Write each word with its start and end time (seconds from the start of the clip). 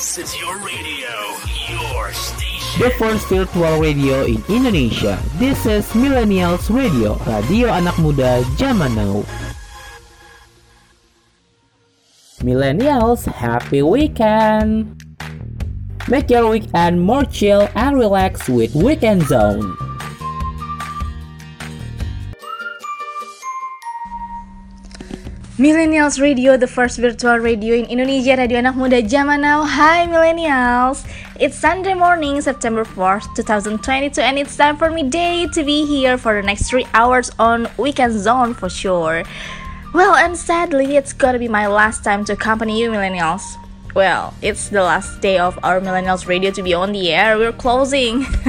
This 0.00 0.16
is 0.16 0.40
your 0.40 0.56
radio, 0.64 1.12
your 1.68 2.08
station. 2.16 2.80
The 2.80 2.88
first 2.96 3.28
virtual 3.28 3.76
radio 3.84 4.24
in 4.24 4.40
Indonesia. 4.48 5.20
This 5.36 5.68
is 5.68 5.84
Millennials 5.92 6.72
Radio, 6.72 7.20
radio 7.28 7.68
anak 7.68 8.00
muda 8.00 8.40
zaman 8.56 8.96
now. 8.96 9.20
Millennials, 12.40 13.28
happy 13.28 13.84
weekend! 13.84 14.96
Make 16.08 16.32
your 16.32 16.48
weekend 16.48 17.04
more 17.04 17.28
chill 17.28 17.68
and 17.76 18.00
relax 18.00 18.48
with 18.48 18.72
Weekend 18.72 19.28
Zone. 19.28 19.76
Millennials 25.60 26.16
Radio, 26.18 26.56
the 26.56 26.66
first 26.66 26.96
virtual 26.96 27.36
radio 27.36 27.76
in 27.76 27.84
Indonesia, 27.84 28.32
radio 28.32 28.64
anak 28.64 28.80
muda 28.80 29.04
zaman 29.04 29.44
now. 29.44 29.60
Hi 29.60 30.08
Millennials, 30.08 31.04
it's 31.36 31.52
Sunday 31.52 31.92
morning, 31.92 32.40
September 32.40 32.80
4th, 32.80 33.28
2022, 33.36 34.24
and 34.24 34.40
it's 34.40 34.56
time 34.56 34.80
for 34.80 34.88
me 34.88 35.04
day 35.04 35.44
to 35.52 35.60
be 35.60 35.84
here 35.84 36.16
for 36.16 36.40
the 36.40 36.46
next 36.48 36.72
three 36.72 36.88
hours 36.96 37.28
on 37.36 37.68
Weekend 37.76 38.16
Zone 38.16 38.56
for 38.56 38.72
sure. 38.72 39.20
Well, 39.92 40.16
and 40.16 40.32
sadly, 40.32 40.96
it's 40.96 41.12
gonna 41.12 41.36
be 41.36 41.52
my 41.52 41.68
last 41.68 42.00
time 42.00 42.24
to 42.32 42.40
accompany 42.40 42.80
you, 42.80 42.88
Millennials. 42.88 43.44
Well, 43.92 44.32
it's 44.40 44.72
the 44.72 44.80
last 44.80 45.20
day 45.20 45.36
of 45.36 45.60
our 45.60 45.76
Millennials 45.76 46.24
Radio 46.24 46.48
to 46.56 46.64
be 46.64 46.72
on 46.72 46.96
the 46.96 47.12
air. 47.12 47.36
We're 47.36 47.52
closing. 47.52 48.24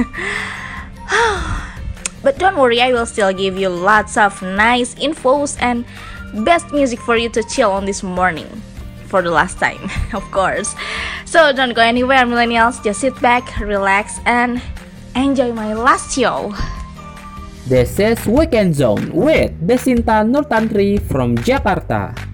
but 2.24 2.40
don't 2.40 2.56
worry, 2.56 2.80
I 2.80 2.96
will 2.96 3.04
still 3.04 3.36
give 3.36 3.60
you 3.60 3.68
lots 3.68 4.16
of 4.16 4.40
nice 4.40 4.96
infos 4.96 5.60
and 5.60 5.84
best 6.40 6.72
music 6.72 7.00
for 7.00 7.16
you 7.16 7.28
to 7.30 7.42
chill 7.44 7.70
on 7.72 7.84
this 7.84 8.02
morning 8.02 8.48
for 9.06 9.20
the 9.20 9.30
last 9.30 9.58
time, 9.60 9.90
of 10.16 10.24
course. 10.32 10.74
So 11.24 11.52
don't 11.52 11.74
go 11.74 11.82
anywhere, 11.82 12.24
millennials. 12.24 12.82
Just 12.82 13.00
sit 13.00 13.12
back, 13.20 13.44
relax, 13.60 14.18
and 14.24 14.62
enjoy 15.14 15.52
my 15.52 15.74
last 15.74 16.16
show. 16.16 16.54
This 17.68 18.00
is 18.00 18.18
Weekend 18.26 18.74
Zone 18.74 19.12
with 19.12 19.52
Desinta 19.60 20.24
Nurtantri 20.24 20.98
from 20.98 21.36
Jakarta. 21.36 22.31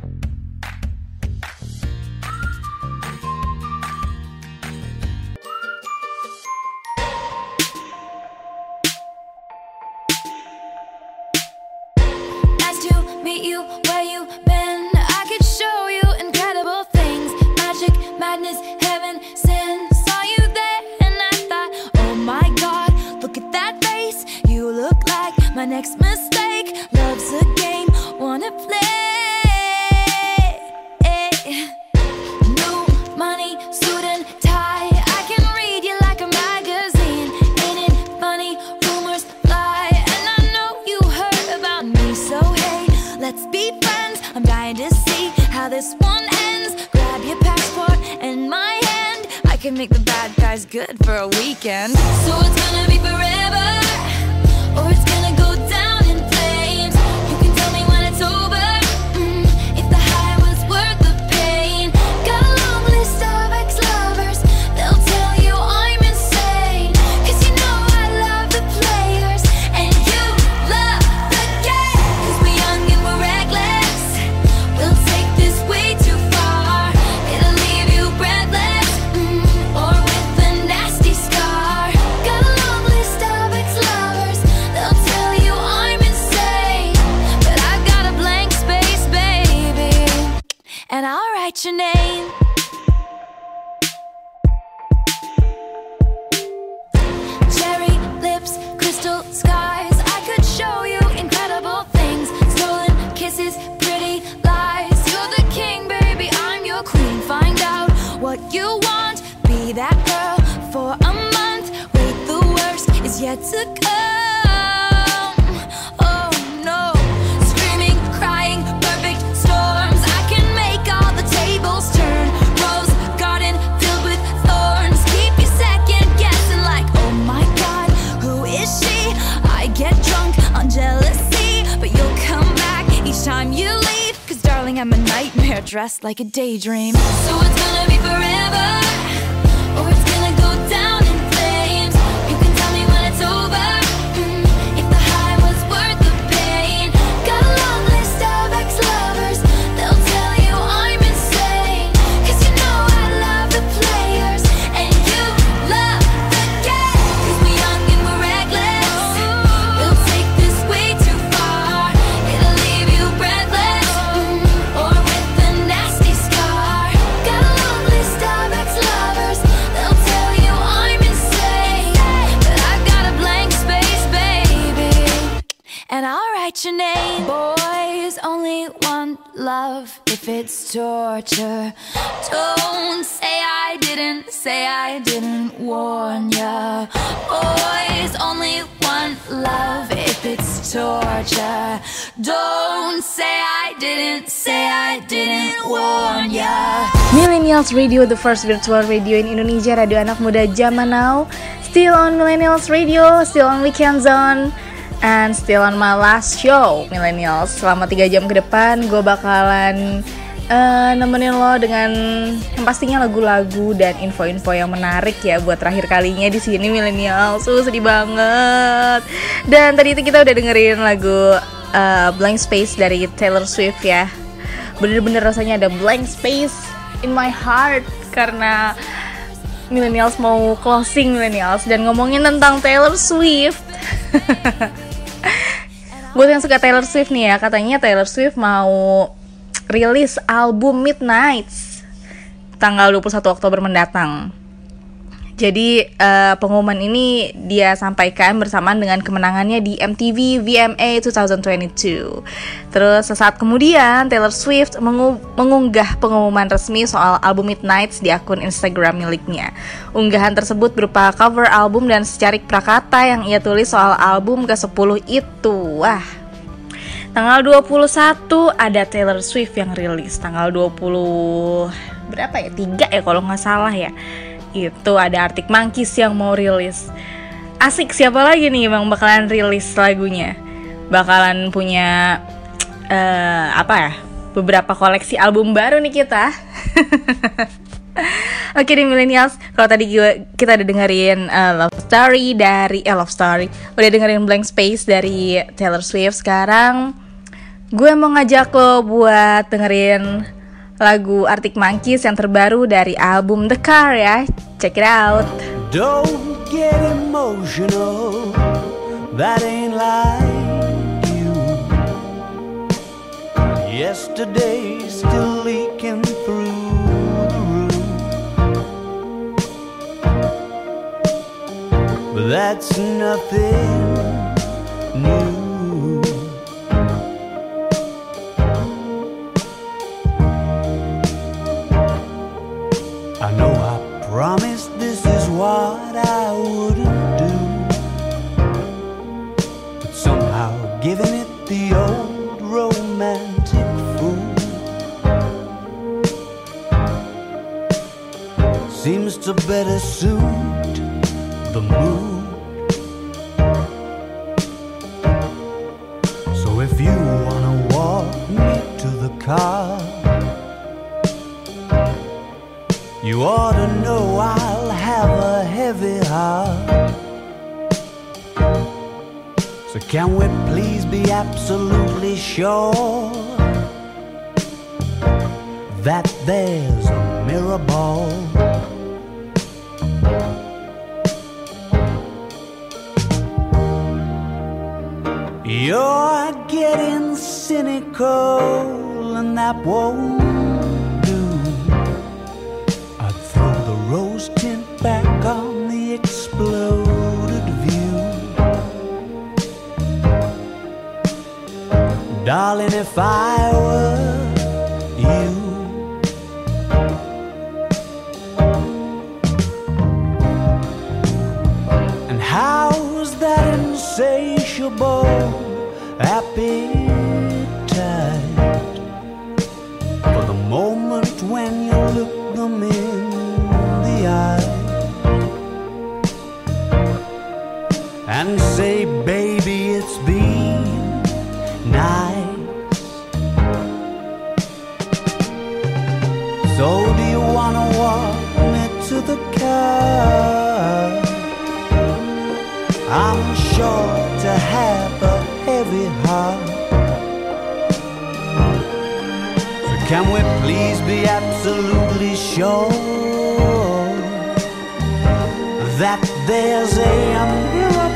See 45.19 45.30
how 45.50 45.69
this 45.69 45.94
one 45.98 46.24
ends. 46.48 46.86
Grab 46.92 47.22
your 47.24 47.38
passport 47.41 47.98
and 48.22 48.48
my 48.48 48.74
hand. 48.91 49.27
I 49.47 49.56
can 49.56 49.74
make 49.74 49.91
the 49.91 50.00
bad 50.00 50.34
guys 50.36 50.64
good 50.64 50.94
for 51.05 51.16
a 51.16 51.28
weekend. 51.41 51.92
So 52.27 52.33
it's 52.44 52.56
gonna 52.62 52.86
be 52.94 52.98
forever, 53.08 53.69
or 54.78 54.84
it's 54.92 55.08
dressed 135.69 136.02
like 136.02 136.19
a 136.19 136.25
daydream. 136.25 136.94
So 136.94 137.00
it's 137.43 137.62
gonna 137.62 137.88
be 137.88 137.99
forever, 137.99 138.81
oh, 139.76 140.07
love 179.88 180.00
if 180.06 180.29
it's 180.29 180.73
torture. 180.73 181.73
Don't 182.31 183.05
say 183.05 183.41
I 183.41 183.76
didn't, 183.81 184.31
say 184.31 184.67
I 184.67 184.99
didn't 185.00 185.58
warn 185.58 186.31
ya. 186.31 186.87
Boys 187.29 188.12
only 188.20 188.62
want 188.82 189.17
love 189.31 189.88
if 189.93 190.25
it's 190.25 190.73
torture. 190.73 191.81
Don't 192.20 193.02
say 193.02 193.40
I 193.64 193.75
didn't, 193.81 194.29
say 194.29 194.69
I 194.69 195.00
didn't 195.08 195.56
warn 195.69 196.31
ya. 196.31 196.88
Millennials 197.17 197.73
Radio, 197.73 198.05
the 198.05 198.17
first 198.17 198.44
virtual 198.44 198.82
radio 198.82 199.19
in 199.19 199.26
Indonesia, 199.26 199.76
radio 199.76 199.99
anak 200.05 200.20
muda 200.20 200.44
zaman 200.52 200.91
now. 200.91 201.25
Still 201.64 201.94
on 201.94 202.20
Millennials 202.20 202.69
Radio, 202.69 203.25
still 203.25 203.46
on 203.49 203.62
Weekend 203.62 204.02
Zone, 204.02 204.52
and 205.02 205.34
still 205.34 205.62
on 205.62 205.76
my 205.76 205.94
last 205.94 206.38
show, 206.38 206.86
Millennials. 206.90 207.54
Selama 207.56 207.86
3 207.86 208.10
jam 208.10 208.24
ke 208.26 208.38
depan, 208.38 208.86
gue 208.86 209.02
bakalan 209.02 210.02
eh, 210.48 210.92
nemenin 210.96 211.34
lo 211.36 211.54
dengan 211.60 211.90
yang 212.56 212.64
pastinya 212.64 213.04
lagu-lagu 213.04 213.74
dan 213.76 213.94
info-info 214.00 214.54
yang 214.54 214.72
menarik 214.72 215.18
ya 215.20 215.38
buat 215.38 215.60
terakhir 215.60 215.86
kalinya 215.86 216.28
di 216.30 216.40
sini 216.40 216.68
Millennials. 216.68 217.46
Uh, 217.46 217.62
sedih 217.62 217.84
banget. 217.84 219.06
Dan 219.46 219.78
tadi 219.78 219.94
itu 219.94 220.02
kita 220.02 220.22
udah 220.24 220.34
dengerin 220.34 220.78
lagu 220.80 221.36
eh, 221.74 222.10
Blank 222.16 222.38
Space 222.40 222.74
dari 222.74 223.04
Taylor 223.14 223.44
Swift 223.44 223.84
ya 223.84 224.08
bener-bener 224.78 225.22
rasanya 225.22 225.58
ada 225.58 225.68
blank 225.82 226.06
space 226.06 226.54
in 227.02 227.10
my 227.10 227.26
heart 227.26 227.82
karena 228.14 228.74
millennials 229.68 230.16
mau 230.22 230.54
closing 230.62 231.12
millennials 231.12 231.66
dan 231.66 231.84
ngomongin 231.84 232.24
tentang 232.24 232.62
Taylor 232.62 232.94
Swift. 232.94 233.60
Buat 236.19 236.35
yang 236.35 236.43
suka 236.43 236.59
Taylor 236.59 236.82
Swift 236.82 237.15
nih 237.15 237.31
ya, 237.31 237.38
katanya 237.38 237.79
Taylor 237.79 238.11
Swift 238.11 238.35
mau 238.35 239.06
rilis 239.70 240.19
album 240.26 240.82
Midnights 240.82 241.87
tanggal 242.59 242.91
21 242.91 243.23
Oktober 243.23 243.62
mendatang. 243.62 244.35
Jadi 245.38 245.87
eh, 245.87 246.35
pengumuman 246.43 246.75
ini 246.75 247.31
dia 247.46 247.79
sampaikan 247.79 248.43
bersamaan 248.43 248.82
dengan 248.82 248.99
kemenangannya 248.99 249.62
di 249.62 249.79
MTV 249.79 250.43
VMA 250.43 250.99
2022. 250.99 252.75
Terus 252.75 253.02
sesaat 253.06 253.38
kemudian 253.38 254.11
Taylor 254.11 254.35
Swift 254.35 254.82
mengu- 254.82 255.23
mengunggah 255.38 255.94
pengumuman 256.02 256.50
resmi 256.50 256.82
soal 256.90 257.23
album 257.23 257.55
Midnights 257.55 258.02
di 258.02 258.11
akun 258.11 258.43
Instagram 258.43 258.99
miliknya. 258.99 259.55
Unggahan 259.94 260.35
tersebut 260.35 260.75
berupa 260.75 261.14
cover 261.14 261.46
album 261.46 261.87
dan 261.87 262.02
secarik 262.02 262.43
prakata 262.50 263.06
yang 263.06 263.23
ia 263.23 263.38
tulis 263.38 263.70
soal 263.70 263.94
album 263.94 264.43
ke-10 264.43 265.06
itu. 265.06 265.56
Wah, 265.79 266.02
Tanggal 267.14 267.46
21 267.46 268.58
ada 268.58 268.82
Taylor 268.84 269.23
Swift 269.23 269.55
yang 269.55 269.70
rilis 269.73 270.19
Tanggal 270.19 270.50
20 270.50 271.70
berapa 272.08 272.37
ya? 272.41 272.50
3 272.50 272.94
ya 272.94 273.00
kalau 273.05 273.20
nggak 273.25 273.41
salah 273.41 273.73
ya 273.73 273.93
Itu 274.56 274.96
ada 274.96 275.28
Arctic 275.28 275.52
Monkeys 275.52 275.92
yang 275.98 276.16
mau 276.16 276.32
rilis. 276.32 276.88
Asik 277.58 277.90
siapa 277.90 278.22
lagi 278.22 278.48
nih 278.48 278.70
bang 278.70 278.86
bakalan 278.86 279.26
rilis 279.26 279.66
lagunya? 279.74 280.38
Bakalan 280.88 281.50
punya 281.50 282.22
eh 282.88 283.46
apa 283.52 283.74
ya 283.76 283.92
Beberapa 284.32 284.72
koleksi 284.78 285.18
album 285.18 285.50
baru 285.50 285.82
nih 285.82 286.04
kita. 286.04 286.30
Oke 288.58 288.78
di 288.78 288.86
millennials, 288.86 289.34
kalau 289.58 289.66
tadi 289.66 289.90
kita 290.38 290.54
udah 290.54 290.66
dengerin 290.66 291.26
uh, 291.26 291.66
Love 291.66 291.78
Story 291.82 292.38
dari 292.38 292.78
eh 292.86 292.94
Love 292.94 293.10
Story, 293.10 293.50
udah 293.74 293.90
dengerin 293.90 294.22
Blank 294.22 294.46
Space 294.46 294.86
dari 294.86 295.42
Taylor 295.58 295.82
Swift. 295.82 296.22
Sekarang 296.22 296.94
gue 297.74 297.90
mau 297.98 298.14
ngajak 298.14 298.54
lo 298.54 298.86
buat 298.86 299.50
dengerin 299.50 300.38
lagu 300.78 301.26
Arctic 301.26 301.58
Monkeys 301.58 302.06
yang 302.06 302.14
terbaru 302.14 302.64
dari 302.70 302.94
album 302.94 303.50
The 303.50 303.58
Car 303.58 303.98
ya. 303.98 304.25
Check 304.62 304.78
it 304.78 304.86
out. 304.86 305.26
Don't 305.75 306.38
get 306.48 306.78
emotional, 306.94 308.32
that 309.19 309.42
ain't 309.42 309.75
like 309.75 311.04
you. 311.12 311.34
Yesterday's 313.69 315.02
still 315.02 315.44
leaking 315.44 316.02
through 316.25 316.50
the 317.28 317.40
roof. 317.46 317.74
But 322.14 322.26
that's 322.31 322.78
nothing 322.78 323.88
what 335.58 335.96
I 335.96 336.32
wouldn't 336.32 337.19
do. 337.22 337.34
But 339.81 339.93
somehow 340.06 340.52
giving 340.87 341.12
it 341.22 341.31
the 341.52 341.64
old 341.87 342.40
romantic 342.56 343.69
fool 343.94 344.26
seems 348.70 349.12
to 349.26 349.32
better 349.50 349.78
suit 349.81 350.75
the 351.56 351.62
mood. 351.75 352.25
So 356.43 356.49
if 356.66 356.75
you 356.87 356.96
wanna 357.26 357.55
walk 357.75 358.14
me 358.38 358.50
to 358.82 358.88
the 359.05 359.12
car. 359.28 359.66
You 363.08 363.22
ought 363.22 363.52
to 363.52 363.69
know 363.84 364.20
a 364.20 364.38
heavy 365.69 365.99
heart. 366.06 366.94
So 369.70 369.79
can 369.81 370.17
we 370.17 370.26
please 370.50 370.87
be 370.87 371.11
absolutely 371.11 372.17
sure 372.17 373.12
that 375.82 376.06
there's 376.25 376.87
a 376.87 377.25
mirror 377.26 377.59
ball? 377.70 378.09
You're 385.44 386.32
getting 386.49 387.15
cynical, 387.15 388.38
and 389.17 389.37
that 389.37 389.56
won't 389.67 391.05
do. 391.05 391.20
I'd 393.05 393.19
throw 393.31 393.55
the 393.70 393.76
rose 393.93 394.31
tint 394.31 394.65
back 394.82 395.05
on 395.26 395.47
exploded 396.38 397.49
view. 397.64 397.99
Darling, 402.25 402.73
if 402.73 402.96
I 402.96 403.50
were 403.55 404.35
you, 404.99 405.26
and 412.08 412.20
how's 412.20 413.19
that 413.19 413.58
insatiable 413.58 415.06
appetite? 415.99 416.77
Be 450.88 451.04
absolutely 451.04 452.16
sure 452.16 452.70
that 455.76 456.00
there's 456.26 456.78
a 456.78 457.26
miracle 457.52 457.87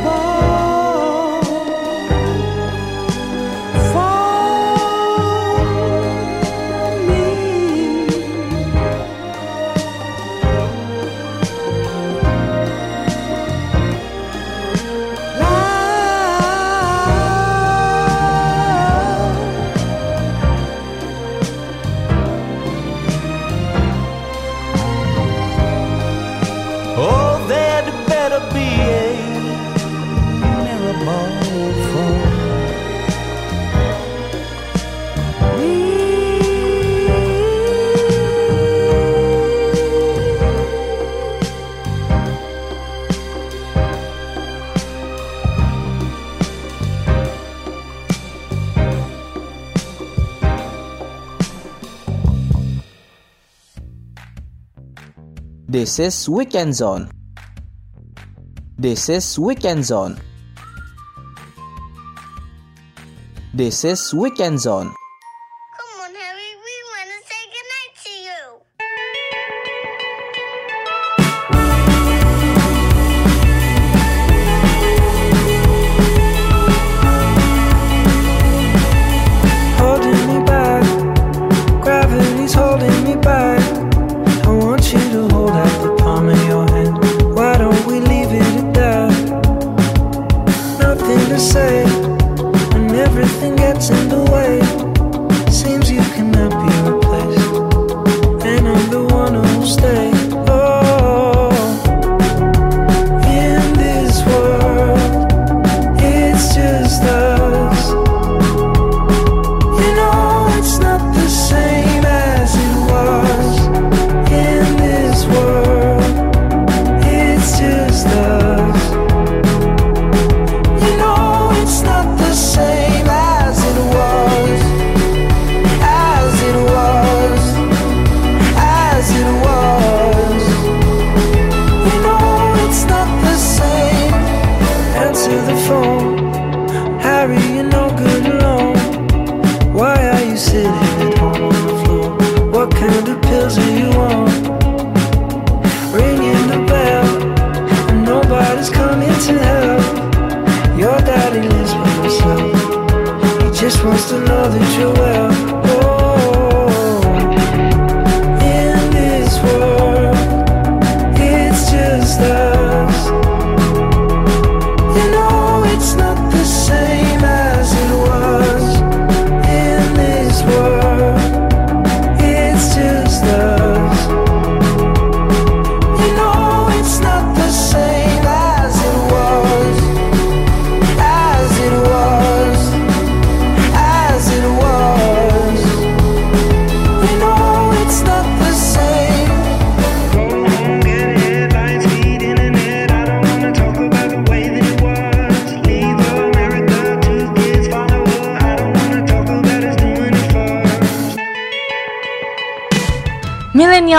This 55.82 55.98
is 55.98 56.28
Weekend 56.28 56.76
Zone. 56.76 57.10
This 58.78 59.08
is 59.08 59.36
Weekend 59.36 59.84
Zone. 59.84 60.16
This 63.52 63.82
is 63.82 64.14
Weekend 64.14 64.60
Zone. 64.60 64.94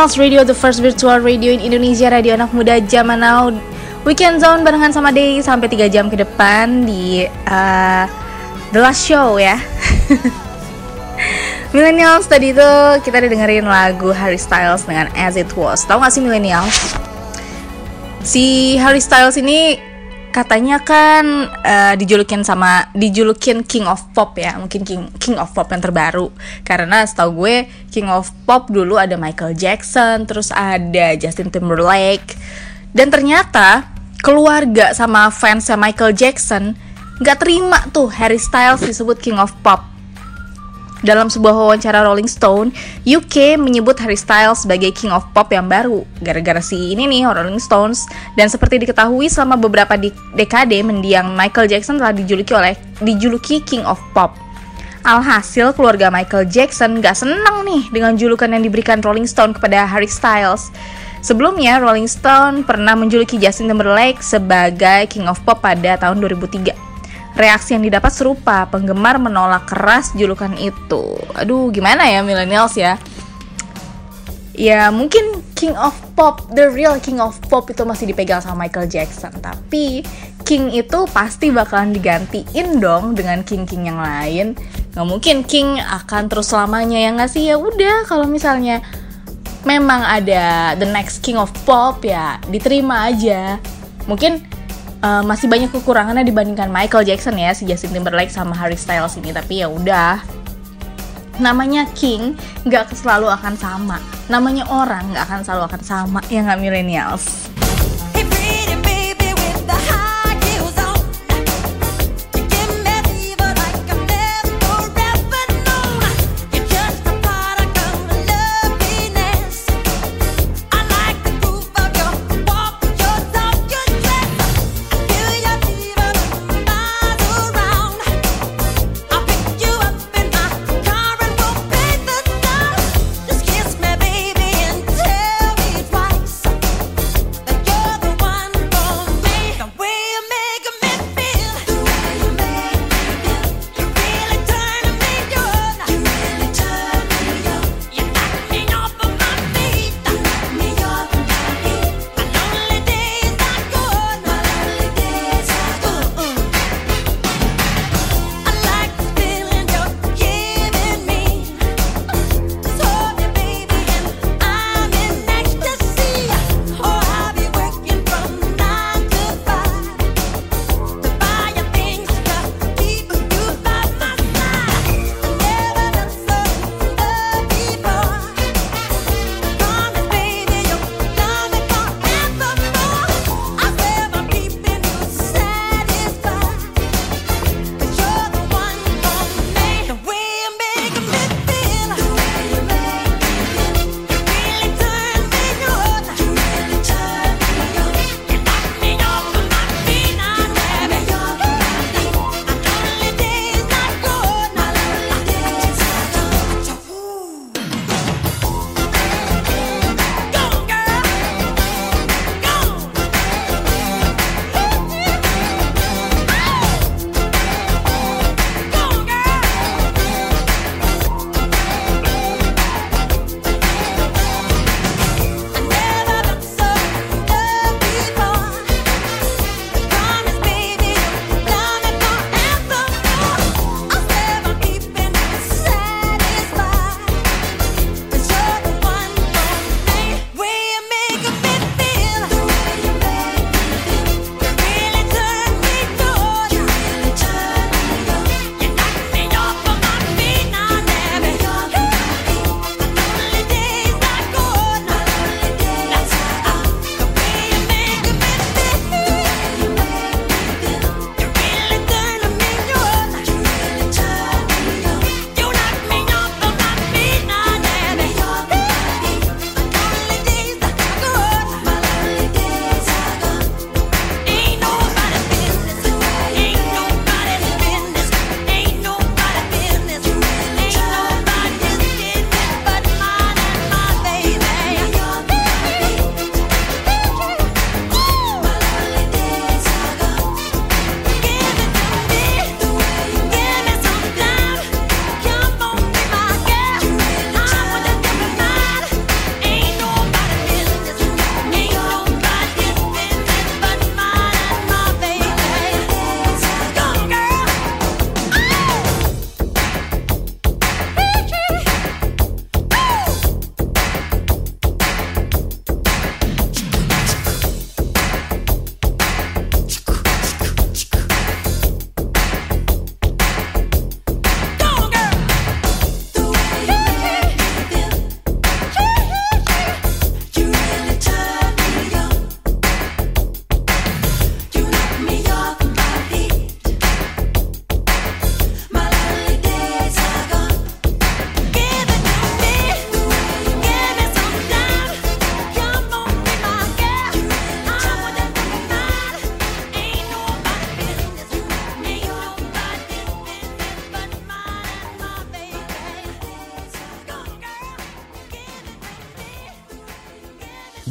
Millennials 0.03 0.19
Radio, 0.19 0.43
the 0.43 0.51
first 0.51 0.83
virtual 0.83 1.15
radio 1.23 1.55
in 1.55 1.63
Indonesia, 1.63 2.11
radio 2.11 2.35
anak 2.35 2.51
muda 2.51 2.75
zaman 2.91 3.23
now. 3.23 3.47
Weekend 4.03 4.43
Zone 4.43 4.59
barengan 4.59 4.91
sama 4.91 5.15
Day 5.15 5.39
sampai 5.39 5.71
3 5.71 5.87
jam 5.87 6.11
ke 6.11 6.19
depan 6.19 6.83
di 6.83 7.23
uh, 7.47 8.03
The 8.75 8.83
Last 8.83 9.07
Show 9.07 9.39
ya. 9.39 9.55
Millennials 11.71 12.27
tadi 12.27 12.51
itu 12.51 12.71
kita 12.99 13.15
udah 13.15 13.31
dengerin 13.31 13.63
lagu 13.63 14.11
Harry 14.11 14.35
Styles 14.35 14.83
dengan 14.83 15.07
As 15.15 15.39
It 15.39 15.47
Was. 15.55 15.87
Tahu 15.87 16.03
gak 16.03 16.11
sih 16.11 16.19
Millennials? 16.19 16.75
Si 18.27 18.75
Harry 18.83 18.99
Styles 18.99 19.39
ini 19.39 19.79
katanya 20.33 20.81
kan 20.81 21.53
eh, 21.61 21.93
dijulukin 21.93 22.41
sama 22.41 22.89
dijulukin 22.97 23.61
King 23.61 23.85
of 23.85 24.01
Pop 24.17 24.33
ya 24.33 24.57
mungkin 24.57 24.81
King 24.81 25.13
King 25.21 25.37
of 25.37 25.53
Pop 25.53 25.69
yang 25.69 25.85
terbaru. 25.85 26.33
Karena 26.65 27.05
setahu 27.05 27.45
gue 27.45 27.69
King 27.93 28.09
of 28.09 28.33
Pop 28.49 28.73
dulu 28.73 28.97
ada 28.97 29.13
Michael 29.13 29.53
Jackson 29.53 30.25
terus 30.25 30.49
ada 30.49 31.13
Justin 31.13 31.53
Timberlake. 31.53 32.33
Dan 32.89 33.13
ternyata 33.13 33.93
keluarga 34.25 34.97
sama 34.97 35.29
fansnya 35.29 35.77
Michael 35.77 36.17
Jackson 36.17 36.73
nggak 37.21 37.37
terima 37.37 37.77
tuh 37.93 38.09
Harry 38.09 38.41
Styles 38.41 38.81
disebut 38.81 39.21
King 39.21 39.37
of 39.37 39.53
Pop 39.61 39.92
dalam 41.03 41.27
sebuah 41.27 41.51
wawancara 41.51 42.07
Rolling 42.07 42.31
Stone, 42.31 42.71
UK 43.03 43.59
menyebut 43.59 43.99
Harry 43.99 44.15
Styles 44.15 44.63
sebagai 44.63 44.95
King 44.95 45.11
of 45.11 45.27
Pop 45.35 45.51
yang 45.51 45.67
baru 45.67 46.07
gara-gara 46.23 46.63
si 46.63 46.95
ini 46.95 47.05
nih 47.05 47.27
Rolling 47.27 47.59
Stones 47.59 48.07
dan 48.39 48.47
seperti 48.47 48.79
diketahui 48.79 49.27
selama 49.27 49.59
beberapa 49.59 49.99
dekade 50.33 50.79
mendiang 50.79 51.35
Michael 51.35 51.67
Jackson 51.67 51.99
telah 51.99 52.15
dijuluki 52.15 52.55
oleh 52.55 52.73
dijuluki 53.03 53.59
King 53.61 53.83
of 53.83 53.99
Pop. 54.15 54.33
Alhasil 55.03 55.75
keluarga 55.75 56.07
Michael 56.07 56.47
Jackson 56.47 57.03
gak 57.03 57.19
senang 57.19 57.67
nih 57.67 57.91
dengan 57.91 58.15
julukan 58.15 58.47
yang 58.47 58.63
diberikan 58.63 59.03
Rolling 59.03 59.27
Stone 59.27 59.51
kepada 59.51 59.83
Harry 59.83 60.07
Styles. 60.07 60.71
Sebelumnya, 61.19 61.79
Rolling 61.79 62.07
Stone 62.07 62.63
pernah 62.63 62.95
menjuluki 62.95 63.35
Justin 63.35 63.71
Timberlake 63.71 64.23
sebagai 64.23 65.07
King 65.11 65.27
of 65.27 65.43
Pop 65.43 65.59
pada 65.59 65.99
tahun 65.99 66.23
2003. 66.23 66.92
Reaksi 67.33 67.73
yang 67.73 67.83
didapat 67.83 68.13
serupa, 68.13 68.69
penggemar 68.69 69.17
menolak 69.17 69.65
keras 69.65 70.13
julukan 70.13 70.53
itu. 70.61 71.17
Aduh, 71.33 71.73
gimana 71.73 72.05
ya 72.05 72.21
millennials 72.21 72.77
ya? 72.77 73.01
Ya 74.53 74.93
mungkin 74.93 75.41
King 75.57 75.73
of 75.73 75.97
Pop, 76.13 76.45
the 76.53 76.69
real 76.69 76.93
King 77.01 77.17
of 77.17 77.41
Pop 77.49 77.73
itu 77.73 77.81
masih 77.89 78.05
dipegang 78.05 78.37
sama 78.37 78.69
Michael 78.69 78.85
Jackson. 78.85 79.33
Tapi 79.41 80.05
King 80.45 80.69
itu 80.77 81.09
pasti 81.09 81.49
bakalan 81.49 81.89
digantiin 81.89 82.77
dong 82.77 83.17
dengan 83.17 83.41
King-King 83.41 83.89
yang 83.89 83.97
lain. 83.97 84.53
Nggak 84.93 85.07
mungkin 85.09 85.41
King 85.41 85.81
akan 85.81 86.29
terus 86.29 86.53
selamanya 86.53 87.01
ya 87.01 87.09
nggak 87.17 87.31
sih? 87.33 87.49
Ya 87.49 87.57
udah 87.57 88.05
kalau 88.05 88.29
misalnya 88.29 88.85
memang 89.65 90.05
ada 90.05 90.77
the 90.77 90.85
next 90.85 91.25
King 91.25 91.41
of 91.41 91.49
Pop 91.65 92.05
ya 92.05 92.37
diterima 92.45 93.09
aja. 93.09 93.57
Mungkin 94.05 94.52
uh, 95.03 95.21
masih 95.21 95.51
banyak 95.51 95.69
kekurangannya 95.69 96.23
dibandingkan 96.23 96.71
Michael 96.71 97.03
Jackson 97.03 97.35
ya 97.35 97.51
si 97.51 97.67
Justin 97.67 97.91
Timberlake 97.91 98.31
sama 98.31 98.55
Harry 98.55 98.79
Styles 98.79 99.19
ini 99.19 99.35
tapi 99.35 99.61
ya 99.61 99.67
udah. 99.67 100.23
Namanya 101.37 101.89
king 101.97 102.39
nggak 102.63 102.95
selalu 102.95 103.27
akan 103.27 103.53
sama. 103.59 103.97
Namanya 104.31 104.63
orang 104.71 105.11
nggak 105.11 105.25
akan 105.27 105.39
selalu 105.43 105.63
akan 105.67 105.81
sama 105.83 106.19
ya 106.31 106.45
nggak 106.45 106.61
millennials 106.61 107.53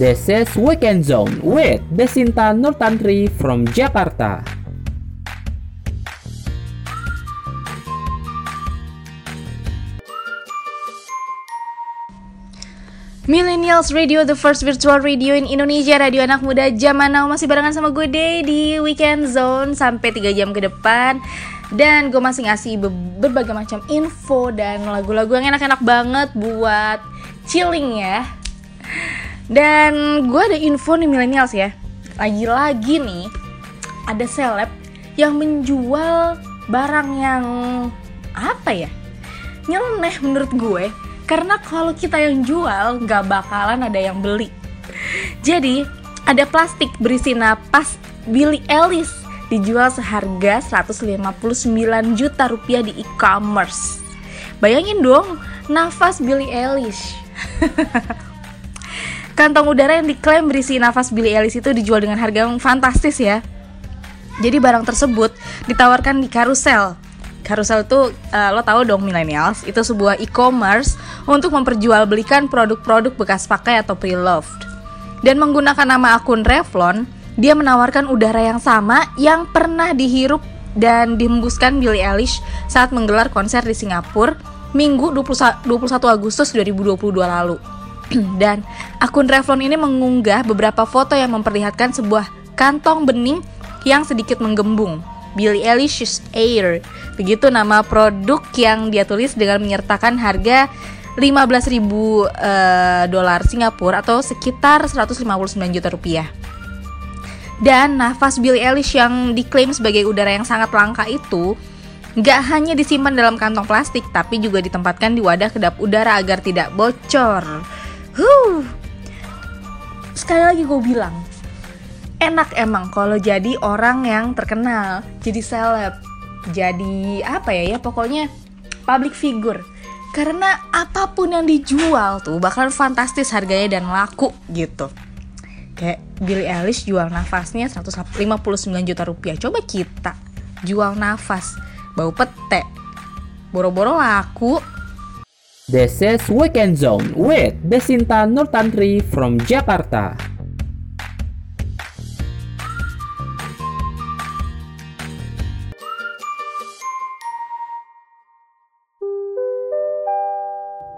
This 0.02 0.26
is 0.26 0.50
Weekend 0.58 1.06
Zone 1.06 1.38
with 1.46 1.78
Desinta 1.94 2.50
Nurtantri 2.50 3.30
from 3.38 3.62
Jakarta. 3.70 4.42
Millennials 13.30 13.94
Radio, 13.94 14.26
the 14.26 14.34
first 14.34 14.66
virtual 14.66 14.98
radio 14.98 15.38
in 15.38 15.46
Indonesia. 15.46 16.02
Radio 16.02 16.26
anak 16.26 16.42
muda 16.42 16.74
zaman 16.74 17.14
now. 17.14 17.30
Masih 17.30 17.46
barengan 17.46 17.70
sama 17.70 17.94
gue 17.94 18.10
Day 18.10 18.42
di 18.42 18.82
Weekend 18.82 19.30
Zone 19.30 19.78
Sampai 19.78 20.10
3 20.10 20.34
jam 20.34 20.50
ke 20.50 20.66
depan. 20.66 21.22
Dan 21.70 22.10
gue 22.10 22.18
masih 22.18 22.50
ngasih 22.50 22.74
be- 22.74 23.22
berbagai 23.22 23.54
macam 23.54 23.78
info 23.86 24.50
Dan 24.50 24.82
lagu-lagu 24.82 25.30
yang 25.38 25.54
enak-enak 25.54 25.78
banget 25.86 26.34
buat 26.34 26.98
chilling 27.46 28.02
ya 28.02 28.41
Dan 29.52 30.24
gue 30.32 30.42
ada 30.48 30.56
info 30.56 30.96
nih 30.96 31.04
millennials 31.04 31.52
ya. 31.52 31.76
Lagi-lagi 32.16 33.00
nih 33.00 33.28
Ada 34.08 34.24
seleb 34.24 34.70
yang 35.20 35.36
menjual 35.36 36.40
barang 36.72 37.08
yang 37.20 37.44
Apa 38.32 38.72
ya 38.72 38.88
Nyeleneh 39.68 40.16
menurut 40.24 40.52
gue. 40.56 40.84
Karena 41.28 41.60
kalau 41.60 41.92
kita 41.92 42.16
yang 42.16 42.42
jual 42.42 43.04
nggak 43.04 43.28
bakalan 43.28 43.84
ada 43.84 44.00
yang 44.00 44.24
beli. 44.24 44.48
Jadi 45.44 45.84
ada 46.24 46.48
plastik 46.48 46.90
berisi 46.98 47.36
napas 47.36 48.00
Billie 48.26 48.64
Eilish 48.66 49.12
dijual 49.52 49.92
seharga 49.92 50.64
159 50.64 52.18
juta 52.18 52.48
rupiah 52.48 52.82
di 52.82 52.96
e-commerce. 53.04 54.00
Bayangin 54.58 55.04
dong 55.04 55.38
nafas 55.70 56.18
Billie 56.18 56.50
Eilish 56.50 57.14
kantong 59.34 59.68
udara 59.68 59.98
yang 60.00 60.08
diklaim 60.08 60.48
berisi 60.48 60.76
nafas 60.80 61.12
Billie 61.12 61.36
Eilish 61.36 61.58
itu 61.58 61.70
dijual 61.72 62.04
dengan 62.04 62.20
harga 62.20 62.46
yang 62.46 62.56
fantastis 62.62 63.20
ya 63.20 63.44
jadi 64.40 64.58
barang 64.58 64.84
tersebut 64.88 65.34
ditawarkan 65.68 66.24
di 66.24 66.28
karusel 66.32 66.96
Carousel 67.42 67.82
itu 67.82 68.14
uh, 68.32 68.50
lo 68.54 68.62
tahu 68.62 68.86
dong 68.86 69.02
millennials 69.02 69.66
itu 69.66 69.82
sebuah 69.82 70.18
e-commerce 70.22 70.94
untuk 71.26 71.52
memperjualbelikan 71.52 72.46
produk-produk 72.46 73.12
bekas 73.18 73.50
pakai 73.50 73.82
atau 73.82 73.98
pre-loved. 73.98 74.62
Dan 75.22 75.38
menggunakan 75.38 75.86
nama 75.86 76.18
akun 76.18 76.46
Revlon, 76.46 77.06
dia 77.38 77.54
menawarkan 77.54 78.10
udara 78.10 78.42
yang 78.42 78.62
sama 78.62 79.10
yang 79.18 79.46
pernah 79.50 79.94
dihirup 79.94 80.42
dan 80.78 81.18
dihembuskan 81.18 81.82
Billie 81.82 82.02
Eilish 82.02 82.40
saat 82.70 82.94
menggelar 82.94 83.28
konser 83.28 83.60
di 83.62 83.76
Singapura 83.76 84.38
Minggu 84.72 85.12
20 85.12 85.68
21 85.68 85.68
Agustus 86.08 86.48
2022 86.56 86.96
lalu. 87.20 87.60
dan 88.42 88.66
akun 88.98 89.28
Revlon 89.30 89.62
ini 89.62 89.76
mengunggah 89.78 90.42
beberapa 90.46 90.82
foto 90.88 91.14
yang 91.14 91.34
memperlihatkan 91.36 91.94
sebuah 91.94 92.28
kantong 92.58 93.06
bening 93.06 93.40
yang 93.82 94.06
sedikit 94.06 94.38
menggembung. 94.38 95.02
Billie 95.32 95.64
Eilish's 95.64 96.20
Air. 96.36 96.84
Begitu 97.16 97.48
nama 97.48 97.80
produk 97.80 98.44
yang 98.56 98.92
dia 98.92 99.08
tulis 99.08 99.32
dengan 99.32 99.64
menyertakan 99.64 100.20
harga 100.20 100.68
15.000 101.16 101.76
eh, 101.76 103.04
dolar 103.08 103.40
Singapura 103.44 104.00
atau 104.00 104.24
sekitar 104.24 104.88
159 104.88 105.24
juta 105.72 105.88
rupiah. 105.92 106.28
Dan 107.62 108.00
nafas 108.00 108.42
Billie 108.42 108.64
Eilish 108.64 108.96
yang 108.96 109.36
diklaim 109.36 109.70
sebagai 109.70 110.02
udara 110.08 110.34
yang 110.34 110.42
sangat 110.42 110.72
langka 110.74 111.06
itu 111.06 111.54
nggak 112.12 112.40
hanya 112.52 112.74
disimpan 112.76 113.16
dalam 113.16 113.40
kantong 113.40 113.64
plastik, 113.64 114.04
tapi 114.12 114.36
juga 114.36 114.60
ditempatkan 114.60 115.16
di 115.16 115.24
wadah 115.24 115.48
kedap 115.48 115.80
udara 115.80 116.20
agar 116.20 116.44
tidak 116.44 116.74
bocor. 116.76 117.44
Huh. 118.12 118.60
Sekali 120.12 120.42
lagi 120.44 120.62
gue 120.68 120.80
bilang, 120.84 121.16
enak 122.20 122.52
emang 122.54 122.92
kalau 122.92 123.16
jadi 123.16 123.56
orang 123.64 124.04
yang 124.04 124.36
terkenal, 124.36 125.00
jadi 125.24 125.40
seleb, 125.40 125.94
jadi 126.52 127.24
apa 127.24 127.50
ya 127.56 127.76
ya 127.76 127.78
pokoknya 127.80 128.28
public 128.84 129.16
figure. 129.16 129.64
Karena 130.12 130.68
apa 130.68 131.08
pun 131.16 131.32
yang 131.32 131.48
dijual 131.48 132.20
tuh 132.20 132.36
bakalan 132.36 132.68
fantastis 132.68 133.32
harganya 133.32 133.80
dan 133.80 133.88
laku 133.88 134.28
gitu. 134.52 134.92
Kayak 135.72 136.04
Billie 136.20 136.46
Eilish 136.52 136.84
jual 136.84 137.08
nafasnya 137.08 137.72
159 137.72 138.20
juta 138.84 139.02
rupiah. 139.08 139.40
Coba 139.40 139.64
kita 139.64 140.12
jual 140.68 140.94
nafas 141.00 141.56
bau 141.96 142.12
pete. 142.12 142.60
Boro-boro 143.56 143.96
laku. 143.96 144.60
This 145.72 146.04
is 146.04 146.20
Weekend 146.28 146.76
Zone 146.76 147.16
with 147.16 147.56
Desinta 147.64 148.28
Nurtantri 148.28 149.00
from 149.00 149.40
Jakarta. 149.40 150.12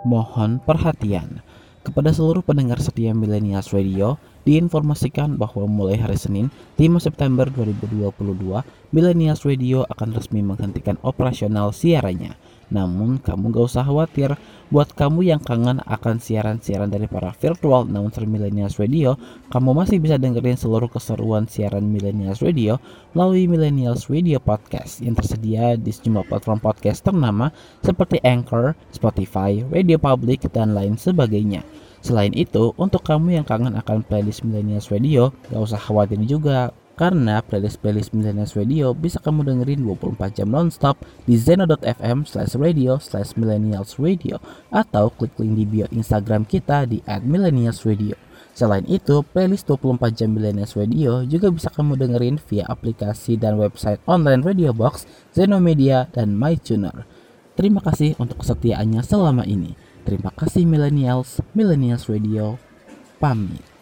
Mohon 0.02 0.58
perhatian 0.66 1.38
kepada 1.86 2.10
seluruh 2.10 2.42
pendengar 2.42 2.82
setia 2.82 3.14
Millennials 3.14 3.70
Radio 3.70 4.18
diinformasikan 4.42 5.38
bahwa 5.38 5.70
mulai 5.70 6.02
hari 6.02 6.18
Senin 6.18 6.50
5 6.82 6.98
September 6.98 7.46
2022 7.46 8.10
Millennials 8.90 9.46
Radio 9.46 9.86
akan 9.86 10.18
resmi 10.18 10.42
menghentikan 10.42 10.98
operasional 11.06 11.70
siarannya. 11.70 12.34
Namun 12.74 13.22
kamu 13.22 13.54
gak 13.54 13.70
usah 13.70 13.86
khawatir 13.86 14.34
buat 14.74 14.90
kamu 14.90 15.30
yang 15.30 15.38
kangen 15.38 15.78
akan 15.86 16.18
siaran-siaran 16.18 16.90
dari 16.90 17.06
para 17.06 17.30
virtual 17.38 17.86
announcer 17.86 18.26
Millennials 18.26 18.82
Radio, 18.82 19.14
kamu 19.54 19.70
masih 19.70 20.02
bisa 20.02 20.18
dengerin 20.18 20.58
seluruh 20.58 20.90
keseruan 20.90 21.46
siaran 21.46 21.86
Millennials 21.86 22.42
Radio 22.42 22.82
melalui 23.14 23.46
Millennials 23.46 24.10
Radio 24.10 24.42
Podcast 24.42 24.98
yang 24.98 25.14
tersedia 25.14 25.78
di 25.78 25.94
sejumlah 25.94 26.26
platform 26.26 26.58
podcast 26.58 27.06
ternama 27.06 27.54
seperti 27.86 28.18
Anchor, 28.26 28.74
Spotify, 28.90 29.62
Radio 29.70 30.02
Public, 30.02 30.50
dan 30.50 30.74
lain 30.74 30.98
sebagainya. 30.98 31.62
Selain 32.02 32.34
itu, 32.34 32.74
untuk 32.76 33.06
kamu 33.06 33.38
yang 33.40 33.46
kangen 33.46 33.78
akan 33.78 34.02
playlist 34.02 34.42
Millennials 34.42 34.90
Radio, 34.90 35.30
gak 35.48 35.62
usah 35.62 35.78
khawatir 35.78 36.18
juga 36.26 36.74
karena 36.94 37.42
playlist-playlist 37.42 38.14
Millennials 38.14 38.54
Radio 38.54 38.94
bisa 38.94 39.18
kamu 39.18 39.42
dengerin 39.46 39.82
24 39.82 40.38
jam 40.38 40.48
nonstop 40.50 41.02
di 41.26 41.34
zeno.fm 41.34 42.22
slash 42.22 42.54
radio 42.54 42.98
slash 43.02 43.34
millennials 43.34 43.98
radio 43.98 44.38
atau 44.70 45.10
klik 45.10 45.34
link 45.42 45.58
di 45.58 45.64
bio 45.66 45.86
Instagram 45.90 46.46
kita 46.46 46.86
di 46.86 47.02
@millennialsradio. 47.06 48.14
Selain 48.54 48.86
itu, 48.86 49.26
playlist 49.34 49.66
24 49.66 50.14
jam 50.14 50.30
Millennials 50.30 50.78
Radio 50.78 51.26
juga 51.26 51.50
bisa 51.50 51.74
kamu 51.74 51.98
dengerin 51.98 52.38
via 52.38 52.62
aplikasi 52.70 53.34
dan 53.34 53.58
website 53.58 53.98
online 54.06 54.46
Radio 54.46 54.70
Box, 54.70 55.10
Zeno 55.34 55.58
Media, 55.58 56.06
dan 56.14 56.38
MyTuner. 56.38 57.02
Terima 57.58 57.82
kasih 57.82 58.14
untuk 58.22 58.46
kesetiaannya 58.46 59.02
selama 59.02 59.42
ini. 59.42 59.74
Terima 60.06 60.30
kasih 60.30 60.70
Millennials, 60.70 61.42
Millennials 61.50 62.06
Radio, 62.06 62.54
pamit. 63.18 63.73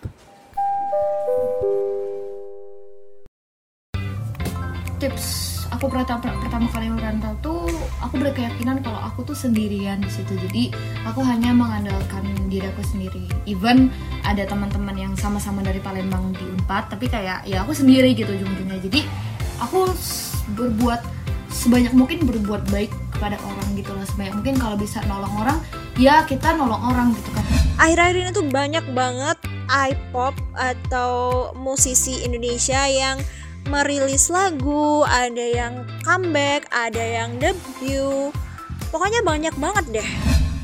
Tips 5.02 5.52
aku 5.74 5.90
pertama 5.90 6.22
pertama 6.38 6.68
kali 6.70 6.86
merantau 6.86 7.34
tuh 7.42 7.66
aku 7.98 8.20
berkeyakinan 8.22 8.84
kalau 8.84 9.00
aku 9.02 9.24
tuh 9.24 9.34
sendirian 9.34 9.98
di 9.98 10.06
situ. 10.12 10.36
Jadi 10.36 10.68
aku 11.02 11.24
hanya 11.24 11.50
mengandalkan 11.50 12.22
diri 12.46 12.68
aku 12.68 12.84
sendiri. 12.84 13.24
Even 13.48 13.88
ada 14.22 14.44
teman-teman 14.44 14.94
yang 14.94 15.12
sama-sama 15.16 15.64
dari 15.64 15.80
Palembang 15.80 16.36
di 16.36 16.44
Unpad 16.44 16.92
tapi 16.92 17.08
kayak 17.08 17.48
ya 17.48 17.64
aku 17.64 17.72
sendiri 17.72 18.12
gitu 18.12 18.30
ujung-ujungnya. 18.30 18.78
Jadi 18.84 19.00
aku 19.58 19.90
berbuat 20.54 21.00
sebanyak 21.50 21.96
mungkin 21.96 22.28
berbuat 22.28 22.68
baik 22.68 22.92
kepada 23.16 23.40
orang 23.42 23.68
gitu 23.74 23.90
lah 23.96 24.04
sebanyak 24.06 24.34
mungkin 24.38 24.54
kalau 24.60 24.76
bisa 24.76 25.02
nolong 25.08 25.34
orang 25.40 25.58
ya 25.96 26.22
kita 26.28 26.52
nolong 26.54 26.84
orang 26.94 27.16
gitu 27.16 27.32
kan. 27.32 27.44
Akhir-akhir 27.80 28.16
ini 28.20 28.30
tuh 28.30 28.46
banyak 28.46 28.84
banget 28.92 29.40
iPop 29.66 30.36
atau 30.52 31.50
musisi 31.56 32.22
Indonesia 32.22 32.84
yang 32.86 33.16
merilis 33.68 34.30
lagu, 34.32 35.06
ada 35.06 35.42
yang 35.42 35.86
comeback, 36.02 36.66
ada 36.72 37.02
yang 37.02 37.38
debut. 37.38 38.34
Pokoknya 38.90 39.22
banyak 39.22 39.54
banget 39.58 40.02
deh. 40.02 40.08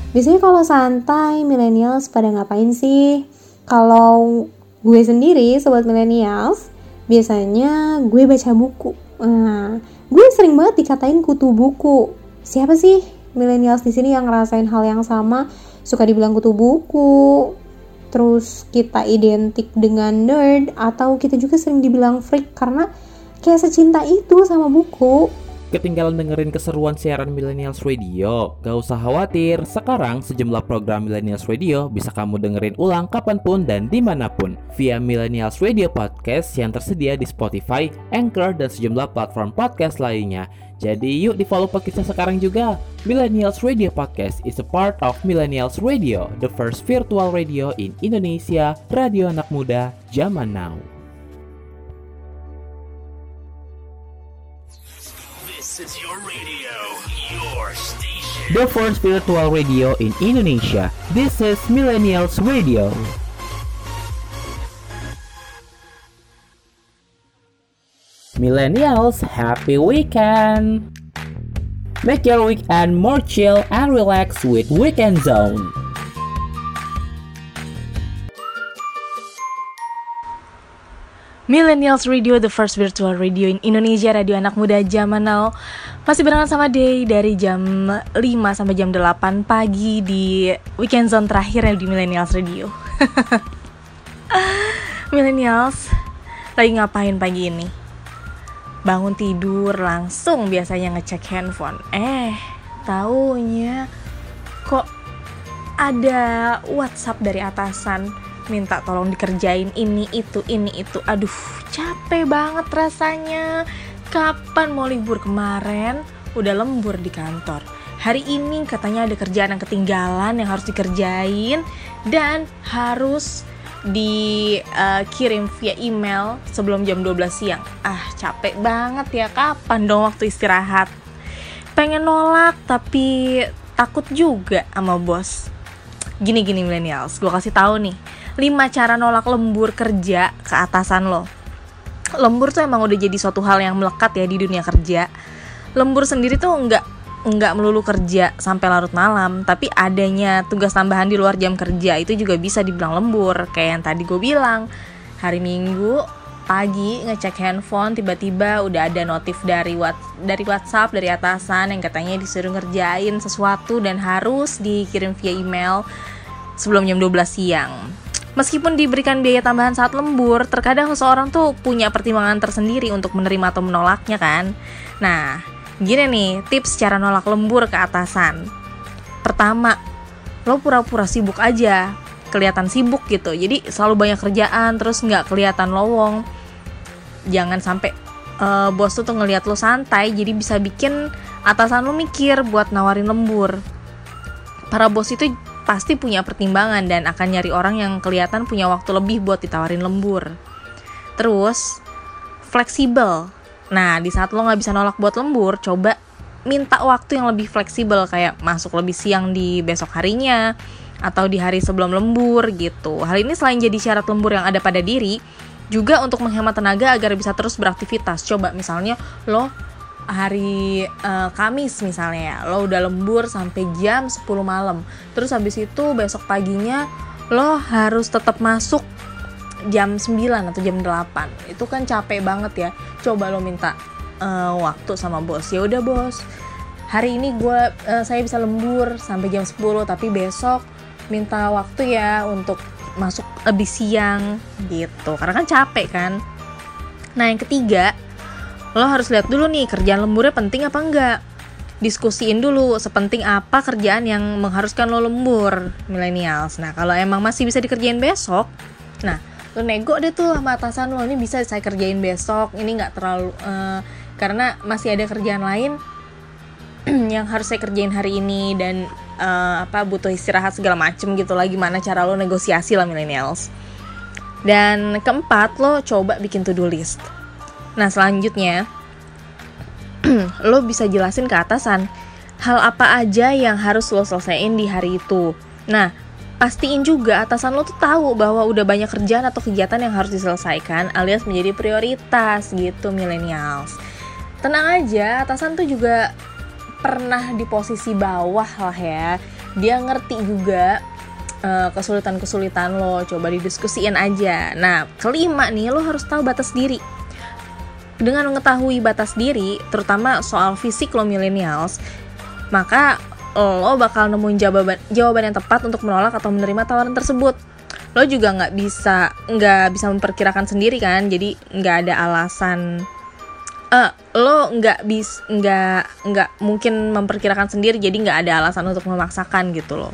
Biasanya 0.09 0.41
kalau 0.41 0.61
santai, 0.65 1.45
millennials 1.45 2.09
pada 2.09 2.33
ngapain 2.33 2.73
sih? 2.73 3.29
Kalau 3.69 4.49
gue 4.81 5.01
sendiri, 5.05 5.53
sobat 5.61 5.85
millennials, 5.85 6.73
biasanya 7.05 8.01
gue 8.05 8.23
baca 8.25 8.51
buku. 8.57 8.91
Nah, 9.21 9.77
gue 10.09 10.25
sering 10.33 10.57
banget 10.57 10.81
dikatain 10.85 11.21
kutu 11.21 11.53
buku. 11.53 12.13
Siapa 12.41 12.73
sih 12.73 13.05
millennials 13.37 13.85
di 13.85 13.93
sini 13.93 14.15
yang 14.15 14.25
ngerasain 14.25 14.65
hal 14.65 14.81
yang 14.81 15.01
sama? 15.05 15.49
Suka 15.85 16.05
dibilang 16.05 16.33
kutu 16.33 16.53
buku, 16.53 17.53
terus 18.09 18.65
kita 18.73 19.05
identik 19.05 19.69
dengan 19.77 20.27
nerd, 20.27 20.73
atau 20.75 21.15
kita 21.15 21.37
juga 21.37 21.57
sering 21.57 21.81
dibilang 21.81 22.21
freak 22.21 22.53
karena 22.57 22.89
kayak 23.39 23.63
secinta 23.63 24.03
itu 24.05 24.43
sama 24.45 24.67
buku. 24.67 25.29
Ketinggalan 25.69 26.17
dengerin 26.17 26.49
keseruan 26.49 26.97
siaran 26.97 27.29
Millennials 27.29 27.85
Radio? 27.85 28.57
Gak 28.65 28.73
usah 28.73 28.97
khawatir, 28.97 29.61
sekarang 29.69 30.25
sejumlah 30.25 30.65
program 30.65 31.05
Millennials 31.05 31.45
Radio 31.45 31.85
bisa 31.93 32.09
kamu 32.09 32.41
dengerin 32.41 32.73
ulang 32.81 33.05
kapan 33.05 33.37
pun 33.37 33.69
dan 33.69 33.85
di 33.85 34.01
mana 34.01 34.33
pun 34.33 34.57
via 34.73 34.97
Millennials 34.97 35.61
Radio 35.61 35.85
Podcast 35.85 36.57
yang 36.57 36.73
tersedia 36.73 37.13
di 37.13 37.29
Spotify, 37.29 37.85
Anchor, 38.09 38.57
dan 38.57 38.65
sejumlah 38.65 39.13
platform 39.13 39.53
podcast 39.53 40.01
lainnya. 40.01 40.49
Jadi 40.79 41.27
yuk 41.27 41.35
di 41.35 41.43
follow 41.43 41.67
podcast 41.67 42.07
sekarang 42.07 42.39
juga. 42.39 42.79
Millennials 43.03 43.59
Radio 43.59 43.91
Podcast 43.91 44.39
is 44.47 44.63
a 44.63 44.65
part 44.65 44.95
of 45.03 45.19
Millennials 45.27 45.83
Radio, 45.83 46.31
the 46.39 46.47
first 46.47 46.87
virtual 46.87 47.35
radio 47.35 47.75
in 47.75 47.91
Indonesia, 47.99 48.79
radio 48.87 49.27
anak 49.27 49.51
muda 49.51 49.91
zaman 50.15 50.55
now. 50.55 50.79
This 55.51 55.83
is 55.83 55.91
your 55.99 56.15
radio, 56.23 56.75
your 57.27 57.75
station. 57.75 58.55
The 58.55 58.67
first 58.67 59.03
virtual 59.03 59.51
radio 59.51 59.99
in 59.99 60.15
Indonesia. 60.23 60.95
This 61.11 61.43
is 61.43 61.59
Millennials 61.67 62.39
Radio. 62.39 62.91
Millennials, 68.39 69.19
happy 69.19 69.75
weekend! 69.75 70.95
Make 72.07 72.23
your 72.23 72.47
weekend 72.47 72.95
more 72.95 73.19
chill 73.19 73.67
and 73.67 73.91
relax 73.91 74.47
with 74.47 74.71
Weekend 74.71 75.19
Zone. 75.27 75.59
Millennials 81.51 82.07
Radio, 82.07 82.39
the 82.39 82.47
first 82.47 82.79
virtual 82.79 83.11
radio 83.19 83.51
in 83.51 83.59
Indonesia, 83.59 84.15
radio 84.15 84.39
anak 84.39 84.55
muda 84.55 84.87
zaman 84.87 85.27
now. 85.27 85.51
Masih 86.07 86.23
barengan 86.23 86.47
sama 86.47 86.71
Day 86.71 87.03
dari 87.03 87.35
jam 87.35 87.91
5 87.91 88.15
sampai 88.55 88.71
jam 88.71 88.95
8 88.95 89.43
pagi 89.43 89.99
di 89.99 90.55
weekend 90.79 91.11
zone 91.11 91.27
terakhir 91.27 91.67
di 91.75 91.83
Millennials 91.83 92.31
Radio. 92.31 92.71
Millennials, 95.11 95.91
lagi 96.55 96.71
ngapain 96.79 97.19
pagi 97.19 97.51
ini? 97.51 97.78
Bangun 98.83 99.15
tidur 99.15 99.75
langsung 99.75 100.47
biasanya 100.47 100.95
ngecek 100.95 101.23
handphone. 101.27 101.79
Eh, 101.91 102.31
taunya 102.87 103.85
kok 104.63 104.87
ada 105.79 106.57
WhatsApp 106.67 107.19
dari 107.19 107.39
atasan. 107.43 108.11
Minta 108.49 108.81
tolong 108.81 109.13
dikerjain 109.13 109.69
ini 109.77 110.09
itu 110.09 110.41
ini 110.49 110.73
itu. 110.73 110.97
Aduh 111.05 111.35
capek 111.69 112.25
banget 112.25 112.65
rasanya. 112.73 113.67
Kapan 114.09 114.73
mau 114.73 114.89
libur 114.89 115.21
kemarin? 115.21 116.01
Udah 116.33 116.57
lembur 116.57 116.97
di 116.97 117.13
kantor. 117.13 117.61
Hari 117.99 118.25
ini 118.25 118.63
katanya 118.63 119.05
ada 119.05 119.13
kerjaan 119.13 119.53
yang 119.53 119.61
ketinggalan 119.61 120.39
yang 120.39 120.49
harus 120.49 120.65
dikerjain 120.65 121.61
dan 122.07 122.47
harus 122.63 123.43
dikirim 123.87 125.47
via 125.59 125.75
email 125.79 126.35
sebelum 126.51 126.83
jam 126.83 126.99
12 126.99 127.15
siang. 127.31 127.63
Ah 127.83 128.11
capek 128.19 128.59
banget 128.59 129.07
ya. 129.13 129.27
Kapan 129.31 129.87
dong 129.87 130.03
waktu 130.03 130.27
istirahat? 130.27 130.91
Pengen 131.77 132.03
nolak 132.03 132.59
tapi 132.67 133.39
takut 133.79 134.03
juga 134.11 134.67
sama 134.75 134.99
bos. 134.99 135.47
Gini 136.19 136.43
gini 136.43 136.67
millennials. 136.67 137.23
Gue 137.23 137.31
kasih 137.31 137.55
tahu 137.55 137.79
nih. 137.79 137.95
5 138.35 138.75
cara 138.75 138.99
nolak 138.99 139.23
lembur 139.27 139.71
kerja 139.71 140.35
ke 140.43 140.55
atasan 140.55 141.07
lo. 141.07 141.23
Lembur 142.19 142.51
tuh 142.51 142.67
emang 142.67 142.83
udah 142.83 142.97
jadi 142.99 143.15
suatu 143.15 143.39
hal 143.39 143.63
yang 143.63 143.79
melekat 143.79 144.11
ya 144.19 144.25
di 144.27 144.35
dunia 144.35 144.59
kerja. 144.59 145.07
Lembur 145.71 146.03
sendiri 146.03 146.35
tuh 146.35 146.51
nggak 146.51 146.98
nggak 147.19 147.53
melulu 147.59 147.83
kerja 147.83 148.31
sampai 148.39 148.71
larut 148.71 148.93
malam 148.95 149.43
tapi 149.43 149.67
adanya 149.75 150.47
tugas 150.47 150.71
tambahan 150.71 151.11
di 151.11 151.19
luar 151.19 151.35
jam 151.35 151.59
kerja 151.59 151.99
itu 151.99 152.15
juga 152.15 152.39
bisa 152.39 152.63
dibilang 152.63 152.95
lembur 152.95 153.51
kayak 153.51 153.69
yang 153.75 153.83
tadi 153.83 154.01
gue 154.07 154.19
bilang 154.19 154.71
hari 155.19 155.43
minggu 155.43 155.99
pagi 156.47 157.05
ngecek 157.05 157.35
handphone 157.37 157.93
tiba-tiba 157.93 158.65
udah 158.65 158.89
ada 158.89 159.05
notif 159.05 159.37
dari 159.45 159.75
what 159.75 159.93
dari 160.23 160.41
WhatsApp 160.47 160.95
dari 160.95 161.11
atasan 161.11 161.75
yang 161.75 161.83
katanya 161.83 162.17
disuruh 162.17 162.55
ngerjain 162.55 163.21
sesuatu 163.21 163.77
dan 163.83 163.99
harus 163.99 164.57
dikirim 164.57 165.13
via 165.13 165.35
email 165.35 165.85
sebelum 166.57 166.89
jam 166.89 166.97
12 166.97 167.13
siang. 167.29 167.71
Meskipun 168.33 168.79
diberikan 168.79 169.21
biaya 169.21 169.41
tambahan 169.41 169.75
saat 169.75 169.91
lembur, 169.91 170.45
terkadang 170.47 170.89
seseorang 170.89 171.27
tuh 171.33 171.53
punya 171.59 171.89
pertimbangan 171.89 172.39
tersendiri 172.39 172.93
untuk 172.93 173.11
menerima 173.17 173.51
atau 173.51 173.61
menolaknya 173.65 174.15
kan. 174.21 174.53
Nah, 175.03 175.43
gini 175.79 176.05
nih 176.07 176.29
tips 176.47 176.75
cara 176.75 176.99
nolak 176.99 177.25
lembur 177.27 177.67
ke 177.71 177.75
atasan. 177.79 178.47
Pertama, 179.23 179.79
lo 180.43 180.59
pura-pura 180.59 181.07
sibuk 181.07 181.39
aja, 181.39 181.95
kelihatan 182.31 182.67
sibuk 182.67 183.03
gitu. 183.07 183.31
Jadi 183.31 183.67
selalu 183.67 183.95
banyak 184.07 184.19
kerjaan, 184.19 184.79
terus 184.79 185.03
nggak 185.03 185.27
kelihatan 185.27 185.71
lowong. 185.71 186.23
Jangan 187.27 187.59
sampai 187.59 187.91
uh, 188.39 188.71
bos 188.71 188.95
tuh, 188.95 189.03
tuh 189.03 189.15
ngelihat 189.15 189.43
lo 189.47 189.55
santai, 189.55 190.11
jadi 190.15 190.31
bisa 190.31 190.55
bikin 190.57 191.11
atasan 191.43 191.87
lo 191.87 191.95
mikir 191.95 192.43
buat 192.47 192.71
nawarin 192.71 193.07
lembur. 193.07 193.59
Para 194.69 194.87
bos 194.87 195.09
itu 195.09 195.33
pasti 195.69 195.93
punya 195.93 196.25
pertimbangan 196.25 196.81
dan 196.89 197.05
akan 197.05 197.27
nyari 197.29 197.53
orang 197.53 197.77
yang 197.77 197.93
kelihatan 198.01 198.49
punya 198.49 198.65
waktu 198.65 198.89
lebih 198.89 199.21
buat 199.21 199.37
ditawarin 199.37 199.85
lembur. 199.85 200.33
Terus, 201.13 201.83
fleksibel. 202.49 203.29
Nah, 203.69 204.01
di 204.01 204.09
saat 204.09 204.33
lo 204.33 204.41
nggak 204.45 204.59
bisa 204.59 204.73
nolak 204.73 204.97
buat 204.97 205.13
lembur, 205.17 205.61
coba 205.61 205.97
minta 206.47 206.81
waktu 206.81 207.19
yang 207.19 207.29
lebih 207.29 207.45
fleksibel 207.45 208.07
kayak 208.09 208.39
masuk 208.41 208.73
lebih 208.79 208.95
siang 208.95 209.35
di 209.35 209.59
besok 209.61 209.91
harinya 209.99 210.55
atau 210.99 211.29
di 211.29 211.39
hari 211.39 211.63
sebelum 211.63 211.93
lembur 211.93 212.49
gitu. 212.55 213.05
Hal 213.05 213.21
ini 213.21 213.37
selain 213.37 213.61
jadi 213.61 213.77
syarat 213.77 214.05
lembur 214.07 214.35
yang 214.35 214.43
ada 214.47 214.59
pada 214.59 214.83
diri, 214.83 215.21
juga 215.69 216.01
untuk 216.01 216.25
menghemat 216.25 216.57
tenaga 216.57 216.91
agar 216.97 217.13
bisa 217.15 217.31
terus 217.37 217.55
beraktivitas. 217.55 218.25
Coba 218.25 218.51
misalnya 218.51 218.97
lo 219.29 219.47
hari 220.09 220.89
uh, 221.05 221.29
Kamis 221.37 221.85
misalnya 221.85 222.23
ya, 222.33 222.37
lo 222.49 222.65
udah 222.65 222.89
lembur 222.89 223.29
sampai 223.29 223.69
jam 223.77 224.09
10 224.09 224.25
malam. 224.41 224.81
Terus 225.13 225.29
habis 225.29 225.55
itu 225.61 225.85
besok 225.93 226.25
paginya 226.25 226.89
lo 227.29 227.61
harus 227.61 228.09
tetap 228.09 228.41
masuk 228.41 228.81
jam 229.67 229.99
9 229.99 230.15
atau 230.55 230.61
jam 230.63 230.79
8. 230.79 231.51
Itu 231.51 231.67
kan 231.67 231.83
capek 231.83 232.23
banget 232.23 232.53
ya. 232.55 232.69
Coba 233.03 233.27
lo 233.27 233.43
minta 233.43 233.75
uh, 234.23 234.55
waktu 234.55 234.95
sama 234.95 235.19
bos. 235.19 235.51
Ya 235.51 235.59
udah 235.67 235.83
bos. 235.83 236.23
Hari 236.89 237.19
ini 237.19 237.35
gue 237.35 237.59
uh, 237.91 238.03
saya 238.07 238.23
bisa 238.23 238.39
lembur 238.39 238.95
sampai 238.95 239.27
jam 239.27 239.43
10 239.43 239.59
tapi 239.85 240.09
besok 240.09 240.63
minta 241.11 241.51
waktu 241.51 241.99
ya 241.99 242.23
untuk 242.23 242.57
masuk 242.95 243.27
lebih 243.43 243.67
siang 243.67 244.39
gitu. 244.71 245.19
Karena 245.19 245.43
kan 245.43 245.45
capek 245.45 245.87
kan. 245.91 246.13
Nah, 247.17 247.25
yang 247.27 247.41
ketiga, 247.41 247.91
lo 248.77 248.85
harus 248.85 249.09
lihat 249.09 249.25
dulu 249.27 249.49
nih 249.49 249.65
kerjaan 249.65 250.05
lemburnya 250.05 250.33
penting 250.33 250.61
apa 250.61 250.77
enggak 250.77 251.17
diskusiin 251.79 252.43
dulu 252.43 252.75
sepenting 252.75 253.23
apa 253.23 253.63
kerjaan 253.63 254.03
yang 254.05 254.21
mengharuskan 254.43 254.91
lo 254.91 254.99
lembur 254.99 255.73
millennials 255.89 256.59
nah 256.61 256.75
kalau 256.75 256.93
emang 256.93 257.23
masih 257.23 257.47
bisa 257.47 257.57
dikerjain 257.63 257.97
besok 257.97 258.45
nah 259.01 259.17
lo 259.57 259.61
nego 259.65 259.97
deh 259.97 260.13
tuh 260.13 260.37
sama 260.37 260.57
atasan 260.59 260.93
lo 260.93 261.01
ini 261.01 261.17
bisa 261.17 261.41
saya 261.41 261.63
kerjain 261.63 261.97
besok 261.97 262.53
ini 262.57 262.77
nggak 262.77 262.93
terlalu 262.93 263.33
uh, 263.41 263.81
karena 264.19 264.59
masih 264.61 264.93
ada 264.93 265.09
kerjaan 265.09 265.41
lain 265.41 265.71
yang 267.15 267.25
harus 267.25 267.49
saya 267.49 267.57
kerjain 267.57 267.89
hari 267.89 268.21
ini 268.21 268.53
dan 268.53 268.85
uh, 269.17 269.65
apa 269.65 269.85
butuh 269.87 270.13
istirahat 270.13 270.53
segala 270.53 270.77
macem 270.77 271.17
gitu 271.17 271.33
lah 271.33 271.49
gimana 271.49 271.81
cara 271.81 272.05
lo 272.05 272.13
negosiasi 272.13 272.77
lah 272.77 272.85
millennials 272.85 273.49
dan 274.45 275.01
keempat 275.01 275.57
lo 275.57 275.81
coba 275.81 276.21
bikin 276.21 276.45
to 276.45 276.53
do 276.53 276.69
list 276.69 277.01
Nah 277.79 277.87
selanjutnya 277.87 278.67
lo 280.49 280.59
bisa 280.67 280.83
jelasin 280.91 281.31
ke 281.31 281.35
atasan 281.35 281.87
hal 282.43 282.59
apa 282.59 282.99
aja 283.03 283.35
yang 283.35 283.55
harus 283.55 283.87
lo 283.95 284.03
selesaiin 284.03 284.59
di 284.59 284.67
hari 284.67 284.99
itu. 284.99 285.31
Nah 285.71 285.95
pastiin 286.39 286.87
juga 286.87 287.27
atasan 287.27 287.51
lo 287.51 287.67
tuh 287.67 287.75
tahu 287.77 288.15
bahwa 288.15 288.47
udah 288.47 288.63
banyak 288.63 288.87
kerjaan 288.87 289.27
atau 289.27 289.43
kegiatan 289.43 289.77
yang 289.83 289.91
harus 289.91 290.09
diselesaikan 290.09 290.95
alias 290.95 291.27
menjadi 291.27 291.51
prioritas 291.51 292.55
gitu 292.55 292.95
millennials. 292.95 293.75
Tenang 294.39 294.79
aja, 294.81 295.27
atasan 295.27 295.59
tuh 295.59 295.67
juga 295.67 296.15
pernah 296.79 297.35
di 297.35 297.43
posisi 297.43 297.91
bawah 297.91 298.47
lah 298.47 298.77
ya. 298.79 299.19
Dia 299.59 299.83
ngerti 299.83 300.15
juga 300.23 300.79
uh, 301.43 301.75
kesulitan-kesulitan 301.75 302.79
lo, 302.79 303.03
coba 303.03 303.27
didiskusiin 303.35 303.99
aja. 303.99 304.55
Nah, 304.55 304.87
kelima 304.95 305.51
nih, 305.51 305.75
lo 305.75 305.83
harus 305.83 306.07
tahu 306.07 306.23
batas 306.23 306.55
diri 306.55 306.79
dengan 307.99 308.31
mengetahui 308.31 308.79
batas 308.79 309.11
diri, 309.19 309.59
terutama 309.75 310.23
soal 310.23 310.55
fisik 310.55 310.95
lo 310.95 311.03
millennials, 311.03 311.83
maka 312.47 312.95
lo 313.37 313.77
bakal 313.77 314.09
nemuin 314.09 314.37
jawaban 314.41 314.77
jawaban 314.89 315.29
yang 315.29 315.35
tepat 315.37 315.61
untuk 315.67 315.85
menolak 315.85 316.15
atau 316.17 316.33
menerima 316.33 316.65
tawaran 316.65 316.95
tersebut. 316.97 317.37
Lo 317.93 318.01
juga 318.05 318.33
nggak 318.33 318.53
bisa 318.57 319.13
nggak 319.29 319.65
bisa 319.73 319.85
memperkirakan 319.93 320.45
sendiri 320.49 320.81
kan, 320.81 321.09
jadi 321.09 321.37
nggak 321.53 321.75
ada 321.85 321.93
alasan. 322.09 322.81
Eh, 323.69 323.91
lo 324.17 324.49
nggak 324.49 324.81
bis 324.89 325.21
nggak 325.29 326.09
nggak 326.09 326.29
mungkin 326.41 326.89
memperkirakan 326.89 327.53
sendiri 327.53 327.77
jadi 327.77 327.93
nggak 327.93 328.25
ada 328.25 328.41
alasan 328.41 328.65
untuk 328.65 328.89
memaksakan 328.89 329.53
gitu 329.53 329.77
loh. 329.77 329.93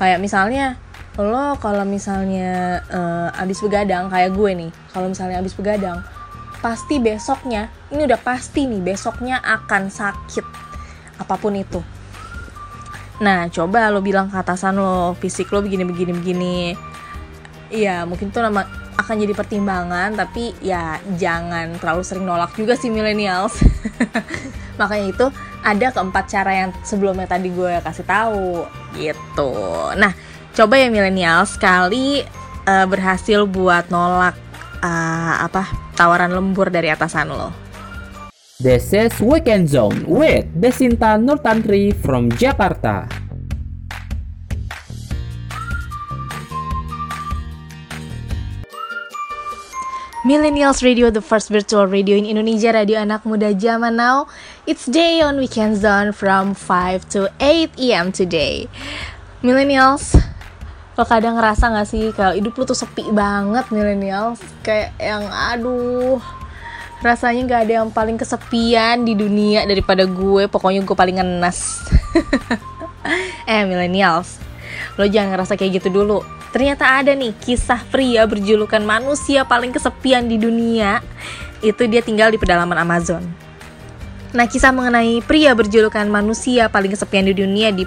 Kayak 0.00 0.24
misalnya 0.24 0.80
lo 1.20 1.54
kalau 1.60 1.86
misalnya 1.86 2.82
eh, 2.88 3.42
abis 3.44 3.62
begadang 3.62 4.10
kayak 4.10 4.34
gue 4.34 4.50
nih 4.50 4.70
kalau 4.90 5.06
misalnya 5.06 5.38
abis 5.38 5.54
begadang 5.54 6.02
pasti 6.58 6.98
besoknya 6.98 7.70
ini 7.94 8.08
udah 8.08 8.18
pasti 8.18 8.66
nih 8.66 8.82
besoknya 8.82 9.38
akan 9.38 9.92
sakit 9.94 10.42
apa 11.22 11.34
pun 11.38 11.54
itu 11.54 11.78
nah 13.24 13.48
coba 13.48 13.88
lo 13.88 14.04
bilang 14.04 14.28
ke 14.28 14.36
atasan 14.36 14.76
lo 14.76 15.16
fisik 15.16 15.48
lo 15.48 15.64
begini 15.64 15.88
begini 15.88 16.12
begini. 16.12 16.56
Iya 17.72 18.04
mungkin 18.04 18.28
tuh 18.28 18.44
nama 18.44 18.68
akan 18.94 19.16
jadi 19.18 19.34
pertimbangan 19.34 20.14
tapi 20.14 20.54
ya 20.62 21.00
jangan 21.18 21.80
terlalu 21.80 22.02
sering 22.04 22.28
nolak 22.28 22.52
juga 22.54 22.76
sih 22.76 22.92
millennials. 22.92 23.58
Makanya 24.80 25.06
itu 25.08 25.26
ada 25.64 25.86
keempat 25.88 26.24
cara 26.28 26.52
yang 26.52 26.70
sebelumnya 26.84 27.24
tadi 27.24 27.48
gue 27.48 27.80
kasih 27.80 28.04
tahu 28.04 28.68
gitu. 29.00 29.52
Nah 29.96 30.12
coba 30.52 30.74
ya 30.76 30.92
millennials 30.92 31.56
sekali 31.56 32.20
eh, 32.68 32.86
berhasil 32.86 33.48
buat 33.48 33.88
nolak 33.88 34.36
eh, 34.84 35.34
apa 35.40 35.66
tawaran 35.96 36.30
lembur 36.30 36.68
dari 36.68 36.92
atasan 36.92 37.32
lo 37.32 37.63
This 38.64 38.96
is 38.96 39.12
Weekend 39.20 39.68
Zone 39.68 40.08
with 40.08 40.48
Desinta 40.56 41.20
Nurtantri 41.20 41.92
from 41.92 42.32
Jakarta. 42.32 43.04
Millennials 50.24 50.80
Radio, 50.80 51.12
the 51.12 51.20
first 51.20 51.52
virtual 51.52 51.84
radio 51.84 52.16
in 52.16 52.24
Indonesia, 52.24 52.72
radio 52.72 53.04
anak 53.04 53.28
muda 53.28 53.52
zaman 53.52 54.00
now. 54.00 54.32
It's 54.64 54.88
day 54.88 55.20
on 55.20 55.36
Weekend 55.36 55.76
Zone 55.76 56.16
from 56.16 56.56
5 56.56 57.04
to 57.12 57.28
8 57.44 57.68
AM 57.76 58.16
today. 58.16 58.72
Millennials, 59.44 60.16
lo 60.96 61.04
kadang 61.04 61.36
ngerasa 61.36 61.68
gak 61.68 61.84
sih 61.84 62.16
kalau 62.16 62.32
hidup 62.32 62.56
lo 62.56 62.64
tuh 62.64 62.80
sepi 62.80 63.12
banget 63.12 63.68
millennials? 63.68 64.40
Kayak 64.64 64.96
yang 64.96 65.28
aduh, 65.28 66.16
rasanya 67.00 67.42
gak 67.48 67.60
ada 67.66 67.72
yang 67.82 67.90
paling 67.90 68.14
kesepian 68.20 69.02
di 69.02 69.16
dunia 69.16 69.66
daripada 69.66 70.04
gue. 70.06 70.46
Pokoknya 70.46 70.84
gue 70.84 70.96
paling 70.96 71.16
ngenes. 71.18 71.88
eh 73.50 73.62
millennials, 73.68 74.40
lo 74.96 75.04
jangan 75.04 75.36
ngerasa 75.36 75.58
kayak 75.58 75.82
gitu 75.82 75.88
dulu. 75.90 76.20
Ternyata 76.54 77.02
ada 77.02 77.10
nih 77.10 77.34
kisah 77.42 77.82
pria 77.90 78.22
berjulukan 78.30 78.78
manusia 78.86 79.42
paling 79.42 79.74
kesepian 79.74 80.30
di 80.30 80.38
dunia. 80.38 81.02
Itu 81.58 81.90
dia 81.90 82.04
tinggal 82.04 82.30
di 82.30 82.38
pedalaman 82.38 82.78
Amazon. 82.78 83.26
Nah, 84.34 84.50
kisah 84.50 84.74
mengenai 84.74 85.22
pria 85.22 85.54
berjulukan 85.54 86.10
manusia 86.10 86.66
paling 86.66 86.90
kesepian 86.90 87.30
di 87.30 87.38
dunia 87.38 87.70
di 87.70 87.86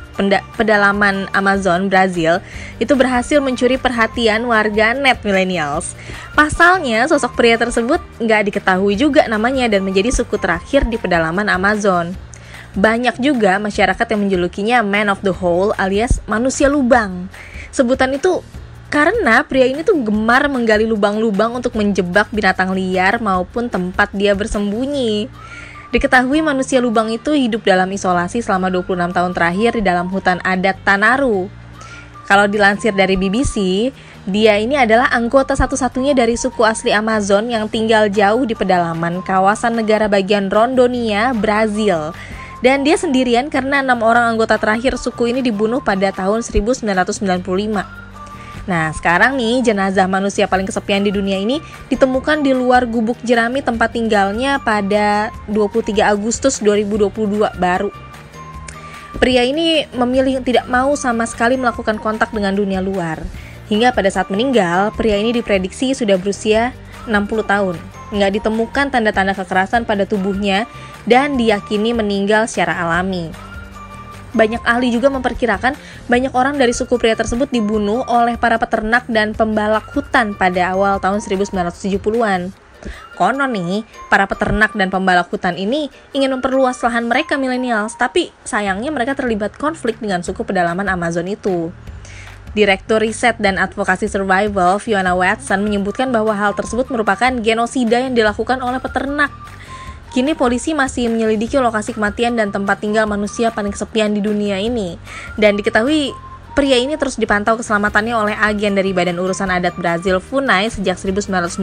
pedalaman 0.55 1.27
Amazon, 1.36 1.91
Brazil, 1.91 2.39
itu 2.79 2.95
berhasil 2.95 3.43
mencuri 3.43 3.75
perhatian 3.75 4.47
warga 4.47 4.95
net 4.95 5.19
millennials. 5.27 5.91
Pasalnya, 6.39 7.03
sosok 7.12 7.36
pria 7.36 7.60
tersebut 7.60 7.99
nggak 8.23 8.47
diketahui 8.47 8.95
juga 8.95 9.27
namanya 9.27 9.67
dan 9.67 9.83
menjadi 9.83 10.07
suku 10.07 10.39
terakhir 10.39 10.88
di 10.88 10.95
pedalaman 10.95 11.51
Amazon. 11.51 12.15
Banyak 12.79 13.19
juga 13.19 13.60
masyarakat 13.60 14.07
yang 14.07 14.21
menjulukinya 14.23 14.77
man 14.88 15.12
of 15.12 15.19
the 15.27 15.36
hole 15.36 15.75
alias 15.75 16.23
manusia 16.31 16.71
lubang. 16.71 17.27
Sebutan 17.75 18.15
itu 18.15 18.39
karena 18.88 19.43
pria 19.43 19.67
ini 19.67 19.83
tuh 19.83 19.99
gemar 19.99 20.47
menggali 20.47 20.88
lubang-lubang 20.88 21.60
untuk 21.60 21.75
menjebak 21.75 22.31
binatang 22.31 22.71
liar 22.71 23.19
maupun 23.19 23.67
tempat 23.67 24.15
dia 24.15 24.31
bersembunyi. 24.31 25.27
Diketahui 25.88 26.43
manusia 26.43 26.84
lubang 26.84 27.08
itu 27.08 27.32
hidup 27.32 27.63
dalam 27.63 27.88
isolasi 27.88 28.43
selama 28.43 28.67
26 28.67 29.08
tahun 29.15 29.32
terakhir 29.32 29.71
di 29.80 29.84
dalam 29.88 30.12
hutan 30.12 30.43
adat 30.43 30.76
Tanaru. 30.84 31.47
Kalau 32.28 32.43
dilansir 32.43 32.91
dari 32.91 33.15
BBC, 33.15 33.88
dia 34.28 34.60
ini 34.60 34.76
adalah 34.76 35.08
anggota 35.15 35.56
satu-satunya 35.56 36.12
dari 36.12 36.36
suku 36.36 36.60
asli 36.67 36.91
Amazon 36.91 37.47
yang 37.47 37.71
tinggal 37.71 38.12
jauh 38.12 38.43
di 38.43 38.52
pedalaman 38.52 39.23
kawasan 39.23 39.80
negara 39.80 40.12
bagian 40.12 40.52
Rondonia, 40.52 41.32
Brazil. 41.32 42.12
Dan 42.60 42.84
dia 42.84 43.00
sendirian 43.00 43.47
karena 43.47 43.80
enam 43.80 44.04
orang 44.04 44.36
anggota 44.36 44.60
terakhir 44.60 45.00
suku 45.00 45.32
ini 45.32 45.39
dibunuh 45.39 45.80
pada 45.80 46.12
tahun 46.12 46.43
1995. 46.43 48.07
Nah, 48.67 48.91
sekarang 48.91 49.39
nih 49.39 49.63
jenazah 49.63 50.12
manusia 50.12 50.43
paling 50.43 50.67
kesepian 50.67 50.99
di 50.99 51.10
dunia 51.10 51.39
ini 51.39 51.63
ditemukan 51.88 52.43
di 52.43 52.51
luar 52.51 52.84
gubuk 52.84 53.15
jerami 53.23 53.63
tempat 53.63 53.95
tinggalnya 53.95 54.60
pada 54.60 55.32
23 55.47 56.03
Agustus 56.03 56.60
2022 56.60 57.47
baru. 57.56 57.89
Pria 59.17 59.47
ini 59.47 59.88
memilih 59.95 60.43
tidak 60.43 60.67
mau 60.67 60.93
sama 60.99 61.23
sekali 61.23 61.56
melakukan 61.56 61.95
kontak 61.97 62.30
dengan 62.36 62.53
dunia 62.53 62.84
luar. 62.84 63.23
Hingga 63.71 63.95
pada 63.95 64.12
saat 64.12 64.27
meninggal, 64.27 64.91
pria 64.93 65.15
ini 65.15 65.32
diprediksi 65.32 65.95
sudah 65.95 66.19
berusia 66.19 66.75
60 67.08 67.47
tahun. 67.47 67.75
Nggak 68.12 68.32
ditemukan 68.39 68.86
tanda-tanda 68.91 69.32
kekerasan 69.36 69.88
pada 69.88 70.03
tubuhnya 70.03 70.67
dan 71.08 71.39
diyakini 71.39 71.95
meninggal 71.95 72.51
secara 72.51 72.75
alami. 72.84 73.46
Banyak 74.36 74.63
ahli 74.68 74.92
juga 74.92 75.08
memperkirakan 75.08 75.78
banyak 76.12 76.34
orang 76.36 76.60
dari 76.60 76.76
suku 76.76 77.00
pria 77.00 77.16
tersebut 77.16 77.48
dibunuh 77.52 78.04
oleh 78.08 78.36
para 78.36 78.60
peternak 78.60 79.08
dan 79.08 79.32
pembalak 79.32 79.88
hutan 79.96 80.36
pada 80.36 80.76
awal 80.76 81.00
tahun 81.00 81.24
1970-an. 81.24 82.52
Konon 83.18 83.50
nih, 83.50 83.82
para 84.13 84.30
peternak 84.30 84.78
dan 84.78 84.94
pembalak 84.94 85.28
hutan 85.34 85.58
ini 85.58 85.90
ingin 86.13 86.38
memperluas 86.38 86.78
lahan 86.86 87.10
mereka 87.10 87.34
millennials, 87.34 87.98
tapi 87.98 88.30
sayangnya 88.46 88.94
mereka 88.94 89.18
terlibat 89.18 89.58
konflik 89.58 89.98
dengan 89.98 90.22
suku 90.22 90.46
pedalaman 90.46 90.86
Amazon 90.86 91.26
itu. 91.26 91.74
Direktur 92.54 93.02
Riset 93.02 93.38
dan 93.42 93.58
Advokasi 93.58 94.10
Survival, 94.10 94.78
Fiona 94.82 95.18
Watson, 95.18 95.66
menyebutkan 95.66 96.13
bahwa 96.13 96.34
hal 96.34 96.54
tersebut 96.54 96.90
merupakan 96.94 97.30
genosida 97.30 98.02
yang 98.02 98.13
dilakukan 98.13 98.62
oleh 98.62 98.82
peternak. 98.82 99.34
Kini 100.17 100.34
polisi 100.34 100.73
masih 100.73 101.13
menyelidiki 101.13 101.62
lokasi 101.62 101.93
kematian 101.93 102.34
dan 102.34 102.49
tempat 102.49 102.82
tinggal 102.82 103.06
manusia 103.06 103.53
paling 103.53 103.69
kesepian 103.69 104.17
di 104.17 104.21
dunia 104.25 104.58
ini. 104.58 104.97
Dan 105.38 105.53
diketahui 105.53 106.10
pria 106.58 106.82
ini 106.82 106.97
terus 106.97 107.21
dipantau 107.21 107.53
keselamatannya 107.53 108.17
oleh 108.17 108.34
agen 108.34 108.73
dari 108.73 108.97
Badan 108.97 109.21
Urusan 109.21 109.53
Adat 109.53 109.77
Brazil 109.77 110.17
FUNAI 110.17 110.73
sejak 110.73 110.97
1996. 110.97 111.62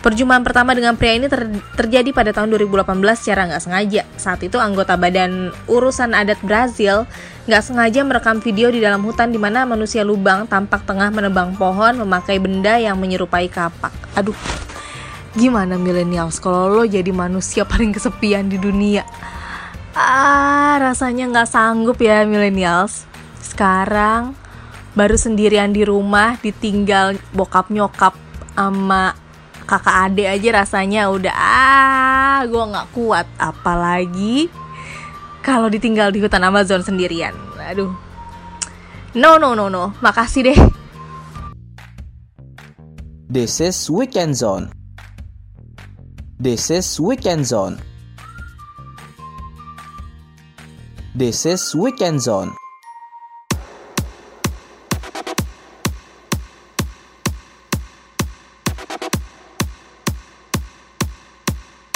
Perjumpaan 0.00 0.48
pertama 0.48 0.72
dengan 0.72 0.96
pria 0.96 1.12
ini 1.12 1.28
ter- 1.28 1.60
terjadi 1.76 2.08
pada 2.16 2.32
tahun 2.32 2.48
2018 2.56 2.96
secara 3.20 3.52
nggak 3.52 3.60
sengaja. 3.60 4.08
Saat 4.16 4.40
itu 4.40 4.56
anggota 4.56 4.96
Badan 4.96 5.52
Urusan 5.68 6.16
Adat 6.16 6.40
Brazil 6.40 7.04
nggak 7.44 7.62
sengaja 7.68 8.00
merekam 8.00 8.40
video 8.40 8.72
di 8.72 8.80
dalam 8.80 9.04
hutan 9.04 9.28
di 9.28 9.36
mana 9.36 9.68
manusia 9.68 10.08
lubang 10.08 10.48
tampak 10.48 10.88
tengah 10.88 11.12
menebang 11.12 11.52
pohon 11.52 12.00
memakai 12.00 12.40
benda 12.40 12.80
yang 12.80 12.96
menyerupai 12.96 13.52
kapak. 13.52 13.92
Aduh, 14.16 14.32
gimana 15.34 15.74
millennials 15.74 16.38
kalau 16.38 16.70
lo 16.70 16.82
jadi 16.86 17.10
manusia 17.10 17.66
paling 17.66 17.90
kesepian 17.90 18.46
di 18.46 18.58
dunia? 18.58 19.02
Ah, 19.94 20.78
rasanya 20.82 21.30
nggak 21.30 21.50
sanggup 21.50 21.98
ya 22.02 22.26
millennials. 22.26 23.06
Sekarang 23.38 24.34
baru 24.94 25.14
sendirian 25.18 25.74
di 25.74 25.82
rumah, 25.86 26.38
ditinggal 26.38 27.18
bokap 27.34 27.70
nyokap 27.70 28.14
sama 28.54 29.14
kakak 29.64 29.96
adik 30.12 30.28
aja 30.28 30.48
rasanya 30.60 31.08
udah 31.08 31.32
ah 31.34 32.44
gue 32.44 32.64
nggak 32.68 32.88
kuat 32.92 33.26
apalagi 33.40 34.52
kalau 35.40 35.72
ditinggal 35.72 36.12
di 36.12 36.20
hutan 36.20 36.44
Amazon 36.44 36.84
sendirian 36.84 37.32
aduh 37.56 37.88
no 39.16 39.40
no 39.40 39.56
no 39.56 39.72
no 39.72 39.96
makasih 40.04 40.52
deh 40.52 40.60
This 43.24 43.58
is 43.58 43.90
Weekend 43.90 44.38
Zone. 44.38 44.83
This 46.44 46.70
is 46.70 47.00
Weekend 47.00 47.46
Zone. 47.46 47.80
This 51.14 51.46
is 51.46 51.74
Weekend 51.74 52.20
Zone. 52.20 52.52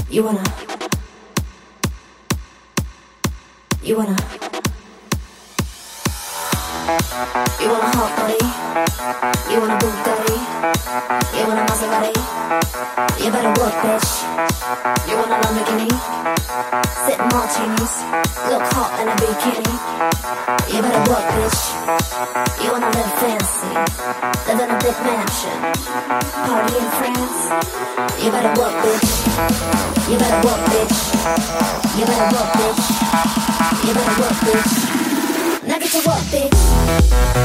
You 0.08 0.24
wanna 0.24 0.42
You 3.84 3.98
wanna 3.98 4.16
You 7.60 7.68
wanna 7.68 7.90
hot 8.00 8.16
body 8.16 9.52
You 9.52 9.60
wanna 9.60 9.76
Bugatti 9.76 10.27
You 10.58 11.46
wanna 11.46 11.62
Maserati 11.70 12.10
You 13.22 13.30
better 13.30 13.54
work, 13.62 13.78
bitch. 13.78 14.10
You 15.06 15.14
want 15.14 15.30
a 15.30 15.38
Lamborghini? 15.38 15.86
Sip 17.06 17.20
martinis, 17.30 17.94
look 18.50 18.66
hot 18.74 18.90
in 18.98 19.06
a 19.06 19.14
bikini. 19.22 19.70
You 20.74 20.82
better 20.82 21.02
work, 21.06 21.26
bitch. 21.38 21.62
You 22.58 22.72
wanna 22.72 22.90
live 22.90 23.12
fancy, 23.22 23.70
live 24.50 24.58
in 24.58 24.70
a 24.74 24.78
big 24.82 24.98
mansion, 25.06 25.58
party 26.42 26.74
in 26.74 26.88
France. 26.98 27.38
You 28.18 28.30
better 28.32 28.52
work, 28.58 28.74
bitch. 28.82 29.10
You 30.10 30.18
better 30.18 30.40
work, 30.42 30.62
bitch. 30.74 30.98
You 31.98 32.04
better 32.04 32.28
work, 32.34 32.50
bitch. 32.58 32.82
You 33.86 33.94
better 33.94 34.16
work, 34.20 34.36
bitch. 34.42 34.74
Now 35.68 35.78
get 35.78 35.90
to 35.92 36.00
work, 36.08 36.24
bitch. 36.34 37.37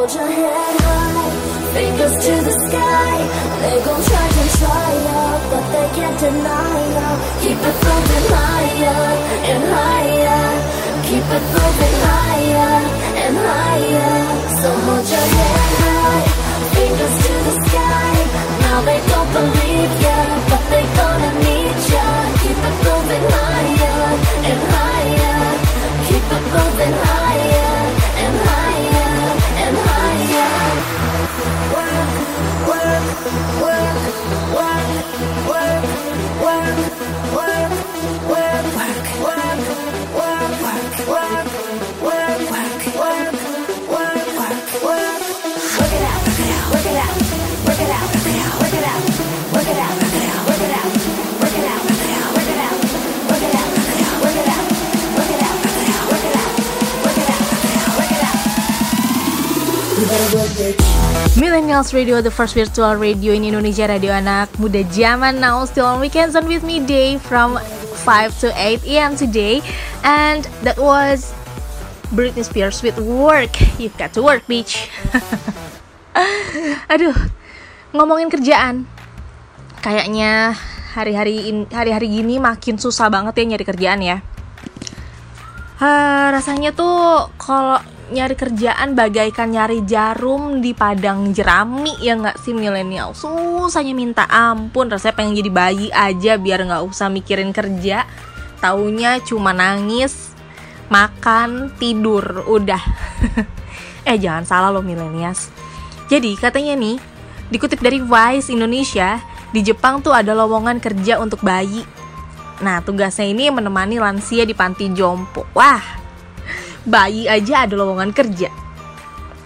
Hold 0.00 0.14
your 0.14 0.30
head 0.38 0.76
high, 0.80 1.30
fingers 1.74 2.14
to 2.24 2.34
the 2.48 2.54
sky. 2.66 3.16
They 3.62 3.76
gon' 3.84 4.02
try 4.10 4.26
to 4.36 4.44
try 4.58 4.90
ya, 5.06 5.22
but 5.50 5.64
they 5.72 5.86
can't 5.96 6.18
deny 6.18 6.78
ya. 6.96 7.08
Keep 7.42 7.60
it 7.70 7.76
moving 7.84 8.26
higher 8.32 9.02
and 9.50 9.62
higher. 9.76 10.46
Keep 11.08 11.26
it 11.36 11.44
moving 11.54 11.96
higher 12.08 12.74
and 13.24 13.34
higher. 13.48 14.16
So 14.60 14.68
hold 14.86 15.06
your 15.14 15.28
head 15.36 15.70
high, 15.84 16.22
fingers 16.74 17.16
to 17.24 17.34
the 17.46 17.54
sky. 17.66 18.12
Now 18.64 18.78
they 18.88 19.00
don't 19.12 19.30
believe 19.38 19.92
ya, 20.06 20.18
but 20.50 20.62
they 20.72 20.84
gonna 20.98 21.32
need 21.44 21.78
ya. 21.92 22.06
Keep 22.42 22.60
it 22.68 22.76
moving 22.88 23.26
higher 23.34 23.49
Work 26.52 26.80
it 26.80 26.94
out, 26.94 27.40
Millennials 61.38 61.94
Radio, 61.94 62.18
the 62.18 62.34
first 62.34 62.58
virtual 62.58 62.98
radio 62.98 63.30
in 63.30 63.46
Indonesia, 63.46 63.86
radio 63.86 64.10
anak 64.10 64.50
muda 64.58 64.82
zaman 64.90 65.38
now, 65.38 65.62
still 65.62 65.86
on 65.86 66.02
weekends 66.02 66.34
on 66.34 66.50
with 66.50 66.66
me 66.66 66.82
day 66.82 67.14
from 67.14 67.54
5 68.02 68.42
to 68.42 68.50
8 68.50 68.82
a.m. 68.90 69.14
today, 69.14 69.62
and 70.02 70.50
that 70.66 70.74
was 70.82 71.30
Britney 72.10 72.42
Spears 72.42 72.82
with 72.82 72.98
Work. 72.98 73.54
You've 73.78 73.94
got 73.94 74.10
to 74.18 74.22
work, 74.26 74.50
bitch. 74.50 74.90
Aduh, 76.90 77.14
ngomongin 77.94 78.34
kerjaan, 78.34 78.90
kayaknya 79.78 80.58
hari-hari 80.90 81.70
hari-hari 81.70 82.10
gini 82.10 82.42
makin 82.42 82.82
susah 82.82 83.06
banget 83.14 83.38
ya 83.38 83.44
nyari 83.54 83.62
kerjaan 83.62 84.02
ya. 84.02 84.18
Ah, 85.78 86.34
rasanya 86.34 86.74
tuh 86.74 87.30
kalau 87.38 87.78
nyari 88.10 88.34
kerjaan 88.34 88.98
bagaikan 88.98 89.54
nyari 89.54 89.86
jarum 89.86 90.58
di 90.58 90.74
padang 90.74 91.30
jerami 91.30 91.94
ya 92.02 92.18
nggak 92.18 92.42
sih 92.42 92.50
milenial? 92.50 93.14
Susahnya 93.14 93.94
minta 93.94 94.26
ampun 94.26 94.90
rasanya 94.90 95.14
pengen 95.14 95.38
jadi 95.38 95.50
bayi 95.50 95.86
aja 95.94 96.34
biar 96.36 96.66
nggak 96.66 96.82
usah 96.84 97.06
mikirin 97.08 97.54
kerja. 97.54 98.04
Taunya 98.58 99.22
cuma 99.22 99.54
nangis 99.54 100.34
makan 100.90 101.72
tidur 101.78 102.44
udah. 102.46 102.82
Eh 104.00 104.16
jangan 104.16 104.48
salah 104.48 104.72
loh 104.72 104.80
milenials. 104.80 105.52
Jadi 106.08 106.32
katanya 106.34 106.72
nih 106.72 106.96
dikutip 107.52 107.84
dari 107.84 108.00
Vice 108.00 108.48
Indonesia 108.48 109.20
di 109.52 109.60
Jepang 109.60 110.00
tuh 110.00 110.16
ada 110.16 110.32
lowongan 110.32 110.80
kerja 110.80 111.20
untuk 111.20 111.44
bayi. 111.44 111.84
Nah, 112.64 112.80
tugasnya 112.80 113.28
ini 113.28 113.52
menemani 113.52 114.00
lansia 114.00 114.48
di 114.48 114.56
panti 114.56 114.88
jompo. 114.92 115.44
Wah, 115.52 115.99
bayi 116.84 117.28
aja 117.28 117.66
ada 117.68 117.74
lowongan 117.76 118.12
kerja. 118.14 118.48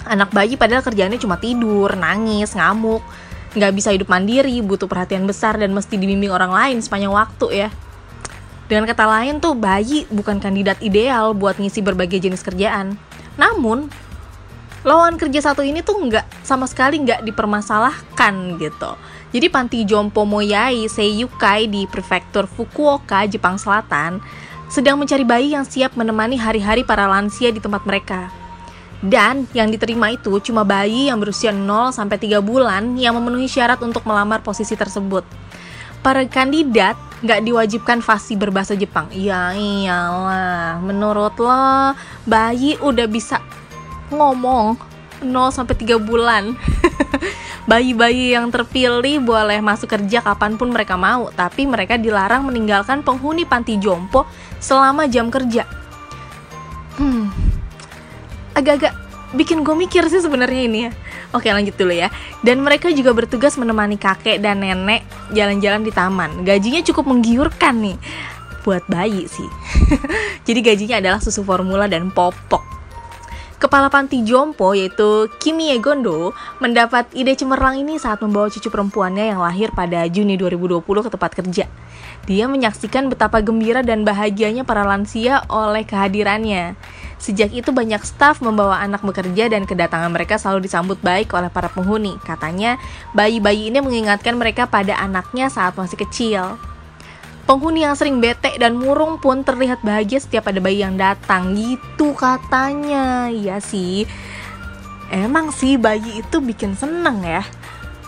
Anak 0.04 0.30
bayi 0.36 0.60
padahal 0.60 0.84
kerjaannya 0.84 1.16
cuma 1.16 1.40
tidur, 1.40 1.96
nangis, 1.96 2.52
ngamuk, 2.52 3.00
nggak 3.56 3.72
bisa 3.72 3.94
hidup 3.94 4.10
mandiri, 4.10 4.60
butuh 4.60 4.90
perhatian 4.90 5.24
besar 5.24 5.56
dan 5.56 5.72
mesti 5.72 5.96
dibimbing 5.96 6.30
orang 6.30 6.52
lain 6.52 6.78
sepanjang 6.84 7.14
waktu 7.14 7.66
ya. 7.66 7.68
Dengan 8.64 8.88
kata 8.88 9.04
lain 9.04 9.40
tuh 9.44 9.56
bayi 9.56 10.08
bukan 10.08 10.40
kandidat 10.40 10.80
ideal 10.80 11.36
buat 11.36 11.60
ngisi 11.60 11.84
berbagai 11.84 12.20
jenis 12.20 12.40
kerjaan. 12.40 12.96
Namun, 13.36 13.88
lowongan 14.84 15.16
kerja 15.16 15.52
satu 15.52 15.64
ini 15.64 15.80
tuh 15.80 15.96
nggak 15.96 16.44
sama 16.44 16.68
sekali 16.68 17.00
nggak 17.00 17.24
dipermasalahkan 17.24 18.60
gitu. 18.60 18.92
Jadi 19.34 19.46
panti 19.50 19.82
jompo 19.82 20.22
Moyai 20.22 20.86
Seiyukai 20.86 21.66
di 21.66 21.90
prefektur 21.90 22.46
Fukuoka, 22.46 23.26
Jepang 23.26 23.58
Selatan, 23.58 24.22
sedang 24.74 24.98
mencari 24.98 25.22
bayi 25.22 25.54
yang 25.54 25.62
siap 25.62 25.94
menemani 25.94 26.34
hari-hari 26.34 26.82
para 26.82 27.06
lansia 27.06 27.54
di 27.54 27.62
tempat 27.62 27.86
mereka. 27.86 28.26
Dan 28.98 29.46
yang 29.54 29.70
diterima 29.70 30.10
itu 30.10 30.42
cuma 30.42 30.66
bayi 30.66 31.06
yang 31.06 31.22
berusia 31.22 31.54
0 31.54 31.94
sampai 31.94 32.18
3 32.18 32.42
bulan 32.42 32.98
yang 32.98 33.14
memenuhi 33.14 33.46
syarat 33.46 33.78
untuk 33.86 34.02
melamar 34.02 34.42
posisi 34.42 34.74
tersebut. 34.74 35.22
Para 36.02 36.26
kandidat 36.26 36.98
nggak 37.22 37.40
diwajibkan 37.46 38.02
fasih 38.02 38.34
berbahasa 38.34 38.74
Jepang. 38.74 39.06
Ya 39.14 39.54
iyalah, 39.54 40.82
menurut 40.82 41.38
lo 41.38 41.94
bayi 42.26 42.74
udah 42.82 43.06
bisa 43.06 43.38
ngomong 44.10 44.74
0 45.22 45.54
sampai 45.54 45.78
3 45.78 46.02
bulan. 46.02 46.50
Bayi-bayi 47.64 48.36
yang 48.36 48.52
terpilih 48.52 49.24
boleh 49.24 49.64
masuk 49.64 49.88
kerja 49.88 50.20
kapan 50.20 50.60
pun 50.60 50.68
mereka 50.68 51.00
mau, 51.00 51.32
tapi 51.32 51.64
mereka 51.64 51.96
dilarang 51.96 52.44
meninggalkan 52.44 53.00
penghuni 53.00 53.48
panti 53.48 53.80
jompo 53.80 54.28
selama 54.64 55.04
jam 55.04 55.28
kerja. 55.28 55.68
Hmm, 56.96 57.28
agak-agak 58.56 58.96
bikin 59.36 59.60
gue 59.60 59.76
mikir 59.76 60.08
sih 60.08 60.24
sebenarnya 60.24 60.62
ini 60.64 60.78
ya. 60.88 60.90
Oke 61.36 61.52
lanjut 61.52 61.76
dulu 61.76 61.92
ya. 61.92 62.08
Dan 62.40 62.64
mereka 62.64 62.88
juga 62.94 63.12
bertugas 63.12 63.60
menemani 63.60 64.00
kakek 64.00 64.40
dan 64.40 64.64
nenek 64.64 65.04
jalan-jalan 65.36 65.84
di 65.84 65.92
taman. 65.92 66.30
Gajinya 66.48 66.80
cukup 66.80 67.10
menggiurkan 67.12 67.76
nih 67.84 67.98
buat 68.64 68.86
bayi 68.88 69.28
sih. 69.28 69.50
Jadi 70.48 70.60
gajinya 70.64 70.96
adalah 71.02 71.20
susu 71.20 71.44
formula 71.44 71.84
dan 71.84 72.08
popok. 72.08 72.73
Kepala 73.64 73.88
panti 73.88 74.20
jompo 74.20 74.76
yaitu 74.76 75.24
Kimi 75.40 75.72
Gondo 75.80 76.36
mendapat 76.60 77.08
ide 77.16 77.32
cemerlang 77.32 77.80
ini 77.80 77.96
saat 77.96 78.20
membawa 78.20 78.52
cucu 78.52 78.68
perempuannya 78.68 79.32
yang 79.32 79.40
lahir 79.40 79.72
pada 79.72 80.04
Juni 80.04 80.36
2020 80.36 80.84
ke 80.84 81.08
tempat 81.08 81.32
kerja. 81.32 81.64
Dia 82.28 82.44
menyaksikan 82.44 83.08
betapa 83.08 83.40
gembira 83.40 83.80
dan 83.80 84.04
bahagianya 84.04 84.68
para 84.68 84.84
lansia 84.84 85.48
oleh 85.48 85.80
kehadirannya. 85.80 86.76
Sejak 87.16 87.56
itu 87.56 87.72
banyak 87.72 88.04
staf 88.04 88.44
membawa 88.44 88.84
anak 88.84 89.00
bekerja 89.00 89.48
dan 89.48 89.64
kedatangan 89.64 90.12
mereka 90.12 90.36
selalu 90.36 90.68
disambut 90.68 91.00
baik 91.00 91.32
oleh 91.32 91.48
para 91.48 91.72
penghuni. 91.72 92.20
Katanya 92.20 92.76
bayi-bayi 93.16 93.72
ini 93.72 93.80
mengingatkan 93.80 94.36
mereka 94.36 94.68
pada 94.68 94.92
anaknya 95.00 95.48
saat 95.48 95.72
masih 95.80 96.04
kecil. 96.04 96.60
Penghuni 97.44 97.84
yang 97.84 97.92
sering 97.92 98.24
bete 98.24 98.56
dan 98.56 98.80
murung 98.80 99.20
pun 99.20 99.44
terlihat 99.44 99.84
bahagia 99.84 100.16
setiap 100.16 100.48
ada 100.48 100.64
bayi 100.64 100.80
yang 100.80 100.96
datang 100.96 101.52
gitu 101.52 102.16
katanya. 102.16 103.28
Iya 103.28 103.60
sih. 103.60 104.08
Emang 105.12 105.52
sih 105.52 105.76
bayi 105.76 106.24
itu 106.24 106.40
bikin 106.40 106.72
seneng 106.72 107.20
ya. 107.20 107.44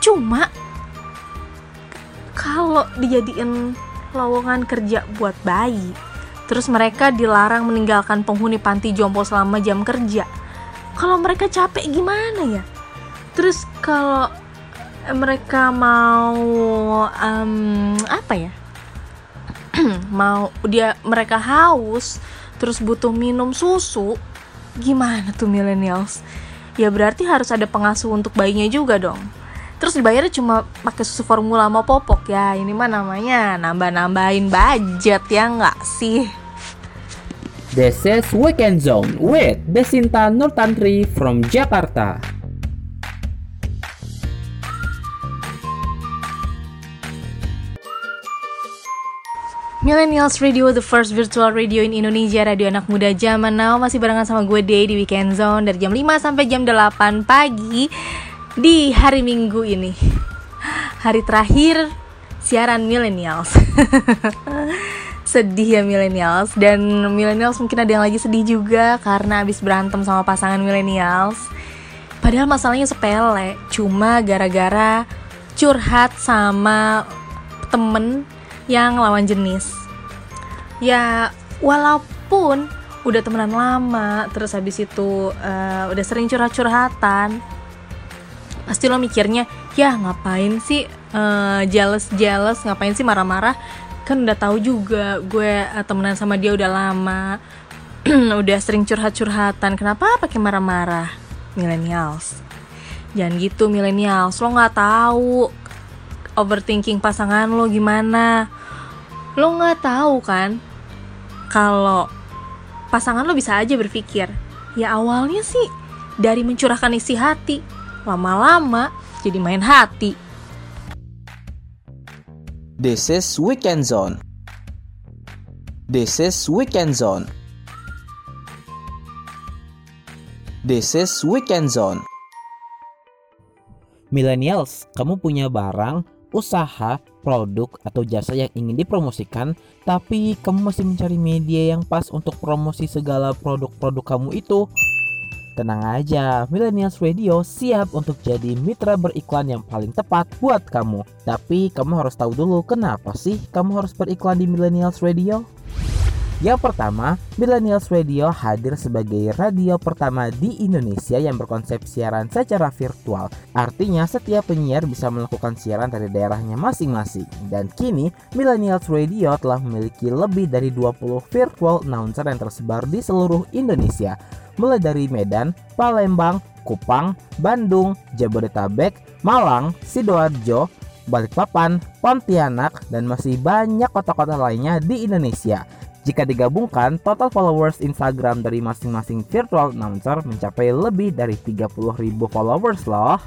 Cuma 0.00 0.48
kalau 2.32 2.88
dijadiin 2.96 3.76
lowongan 4.16 4.64
kerja 4.64 5.04
buat 5.20 5.36
bayi, 5.44 5.92
terus 6.48 6.72
mereka 6.72 7.12
dilarang 7.12 7.68
meninggalkan 7.68 8.24
penghuni 8.24 8.56
panti 8.56 8.96
jompo 8.96 9.20
selama 9.20 9.60
jam 9.60 9.84
kerja. 9.84 10.24
Kalau 10.96 11.20
mereka 11.20 11.44
capek 11.52 11.84
gimana 11.92 12.56
ya? 12.56 12.62
Terus 13.36 13.68
kalau 13.84 14.32
mereka 15.12 15.68
mau 15.68 16.40
um, 17.04 17.92
apa 18.08 18.32
ya? 18.32 18.50
mau 20.12 20.48
dia 20.64 20.96
mereka 21.04 21.36
haus 21.36 22.18
terus 22.56 22.80
butuh 22.80 23.12
minum 23.12 23.52
susu 23.52 24.16
gimana 24.80 25.32
tuh 25.32 25.48
millennials? 25.48 26.20
Ya 26.76 26.92
berarti 26.92 27.24
harus 27.24 27.48
ada 27.48 27.64
pengasuh 27.64 28.12
untuk 28.12 28.36
bayinya 28.36 28.68
juga 28.68 29.00
dong. 29.00 29.20
Terus 29.76 29.96
dibayarnya 29.96 30.32
cuma 30.32 30.64
pakai 30.84 31.04
susu 31.04 31.24
formula 31.24 31.68
sama 31.68 31.84
popok 31.84 32.28
ya. 32.28 32.56
Ini 32.56 32.72
mah 32.72 32.88
namanya 32.88 33.60
nambah-nambahin 33.60 34.48
budget 34.48 35.24
ya 35.28 35.48
nggak 35.52 35.78
sih? 35.84 36.28
This 37.76 38.08
is 38.08 38.24
Weekend 38.32 38.80
Zone 38.80 39.20
with 39.20 39.60
Desinta 39.68 40.32
Nurtantri 40.32 41.04
from 41.12 41.44
Jakarta. 41.44 42.35
Millennials 49.86 50.42
Radio, 50.42 50.74
the 50.74 50.82
first 50.82 51.14
virtual 51.14 51.54
radio 51.54 51.78
in 51.78 51.94
Indonesia, 51.94 52.42
radio 52.42 52.66
anak 52.66 52.90
muda 52.90 53.14
zaman 53.14 53.54
now. 53.54 53.78
Masih 53.78 54.02
barengan 54.02 54.26
sama 54.26 54.42
gue 54.42 54.58
Day 54.58 54.90
di 54.90 54.98
Weekend 54.98 55.38
Zone 55.38 55.62
Dari 55.62 55.78
jam 55.78 55.94
5 55.94 56.02
sampai 56.18 56.50
jam 56.50 56.66
8 56.66 57.22
pagi 57.22 57.86
Di 58.58 58.90
hari 58.90 59.22
Minggu 59.22 59.62
ini. 59.62 59.94
Hari 61.06 61.22
terakhir 61.22 61.86
siaran 62.42 62.90
Millennials. 62.90 63.54
Sedih 65.30 65.78
ya 65.78 65.82
Millennials. 65.86 66.50
Dan 66.58 66.82
Millennials 67.14 67.62
mungkin 67.62 67.78
ada 67.78 67.86
yang 67.94 68.02
lagi 68.02 68.18
sedih 68.18 68.42
juga 68.42 68.98
Karena 68.98 69.46
abis 69.46 69.62
berantem 69.62 70.02
sama 70.02 70.26
pasangan 70.26 70.58
Millennials. 70.58 71.38
Padahal 72.18 72.50
masalahnya 72.50 72.90
sepele 72.90 73.54
Cuma 73.70 74.18
gara-gara 74.18 75.06
curhat 75.54 76.10
sama 76.18 77.06
temen 77.70 78.26
yang 78.66 78.98
lawan 78.98 79.26
jenis. 79.26 79.72
Ya 80.82 81.30
walaupun 81.64 82.68
udah 83.06 83.22
temenan 83.22 83.54
lama 83.54 84.26
terus 84.34 84.50
habis 84.52 84.82
itu 84.82 85.30
uh, 85.30 85.84
udah 85.94 86.04
sering 86.04 86.26
curhat-curhatan 86.26 87.38
pasti 88.66 88.90
lo 88.90 88.98
mikirnya 88.98 89.46
ya 89.78 89.94
ngapain 89.94 90.58
sih 90.58 90.90
uh, 91.14 91.62
jealous 91.70 92.10
jealous 92.18 92.66
ngapain 92.66 92.92
sih 92.92 93.06
marah-marah? 93.06 93.54
Kan 94.02 94.26
udah 94.26 94.38
tahu 94.38 94.58
juga 94.58 95.22
gue 95.22 95.66
uh, 95.70 95.84
temenan 95.86 96.18
sama 96.18 96.34
dia 96.34 96.50
udah 96.50 96.66
lama 96.66 97.38
udah 98.42 98.58
sering 98.58 98.82
curhat-curhatan 98.82 99.78
kenapa 99.78 100.18
pakai 100.18 100.38
marah-marah? 100.42 101.10
Millennials. 101.54 102.38
Jangan 103.16 103.34
gitu 103.40 103.66
millennials. 103.72 104.38
Lo 104.42 104.52
nggak 104.52 104.76
tahu 104.76 105.50
overthinking 106.36 107.00
pasangan 107.00 107.48
lo 107.48 107.66
gimana 107.66 108.46
lo 109.34 109.56
nggak 109.56 109.80
tahu 109.80 110.20
kan 110.20 110.60
kalau 111.48 112.06
pasangan 112.92 113.24
lo 113.24 113.32
bisa 113.32 113.56
aja 113.56 113.74
berpikir 113.74 114.28
ya 114.76 114.94
awalnya 114.94 115.40
sih 115.40 115.66
dari 116.20 116.44
mencurahkan 116.44 116.92
isi 116.92 117.16
hati 117.16 117.64
lama-lama 118.04 118.92
jadi 119.24 119.40
main 119.40 119.64
hati 119.64 120.26
This 122.76 123.08
is 123.08 123.40
Weekend 123.40 123.88
Zone. 123.88 124.20
This 125.88 126.20
is 126.20 126.36
Weekend 126.44 126.92
Zone. 126.92 127.24
This 130.60 130.92
is 130.92 131.08
Weekend 131.24 131.72
Zone. 131.72 132.04
Millennials, 134.12 134.84
kamu 134.92 135.16
punya 135.16 135.48
barang, 135.48 136.04
usaha, 136.30 136.98
produk, 137.22 137.70
atau 137.82 138.06
jasa 138.06 138.34
yang 138.38 138.50
ingin 138.54 138.78
dipromosikan, 138.78 139.58
tapi 139.82 140.38
kamu 140.40 140.70
masih 140.70 140.84
mencari 140.86 141.18
media 141.18 141.76
yang 141.76 141.82
pas 141.82 142.08
untuk 142.10 142.38
promosi 142.38 142.86
segala 142.86 143.34
produk-produk 143.34 144.16
kamu 144.16 144.38
itu. 144.38 144.70
Tenang 145.56 145.80
aja, 145.88 146.44
Millennials 146.52 147.00
Radio 147.00 147.40
siap 147.40 147.96
untuk 147.96 148.20
jadi 148.20 148.52
mitra 148.60 148.92
beriklan 149.00 149.48
yang 149.48 149.62
paling 149.64 149.88
tepat 149.88 150.28
buat 150.36 150.60
kamu. 150.68 151.00
Tapi 151.24 151.72
kamu 151.72 151.96
harus 151.96 152.12
tahu 152.12 152.36
dulu 152.36 152.60
kenapa 152.60 153.16
sih 153.16 153.40
kamu 153.56 153.80
harus 153.80 153.96
beriklan 153.96 154.36
di 154.36 154.44
Millennials 154.44 155.00
Radio? 155.00 155.48
Yang 156.44 156.68
pertama, 156.68 157.16
Millennials 157.40 157.88
Radio 157.88 158.28
hadir 158.28 158.76
sebagai 158.76 159.32
radio 159.40 159.80
pertama 159.80 160.28
di 160.28 160.60
Indonesia 160.60 161.16
yang 161.16 161.40
berkonsep 161.40 161.80
siaran 161.88 162.28
secara 162.28 162.68
virtual. 162.68 163.32
Artinya 163.56 164.04
setiap 164.04 164.44
penyiar 164.52 164.84
bisa 164.84 165.08
melakukan 165.08 165.56
siaran 165.56 165.88
dari 165.88 166.12
daerahnya 166.12 166.60
masing-masing. 166.60 167.24
Dan 167.48 167.72
kini, 167.72 168.12
Millennials 168.36 168.84
Radio 168.92 169.32
telah 169.40 169.56
memiliki 169.64 170.12
lebih 170.12 170.52
dari 170.52 170.68
20 170.68 171.24
virtual 171.24 171.80
announcer 171.88 172.28
yang 172.28 172.36
tersebar 172.36 172.84
di 172.84 173.00
seluruh 173.00 173.48
Indonesia. 173.56 174.20
Mulai 174.60 174.76
dari 174.76 175.08
Medan, 175.08 175.56
Palembang, 175.72 176.44
Kupang, 176.68 177.16
Bandung, 177.40 177.96
Jabodetabek, 178.12 179.24
Malang, 179.24 179.72
Sidoarjo, 179.80 180.68
Balikpapan, 181.08 181.80
Pontianak, 182.04 182.84
dan 182.92 183.08
masih 183.08 183.40
banyak 183.40 183.88
kota-kota 183.88 184.36
lainnya 184.36 184.84
di 184.84 185.08
Indonesia. 185.08 185.64
Jika 186.06 186.22
digabungkan, 186.22 187.02
total 187.02 187.34
followers 187.34 187.82
Instagram 187.82 188.38
dari 188.38 188.62
masing-masing 188.62 189.26
virtual 189.26 189.74
announcer 189.74 190.22
mencapai 190.22 190.70
lebih 190.70 191.10
dari 191.10 191.34
30.000 191.34 191.66
followers 192.30 192.86
loh. 192.86 193.18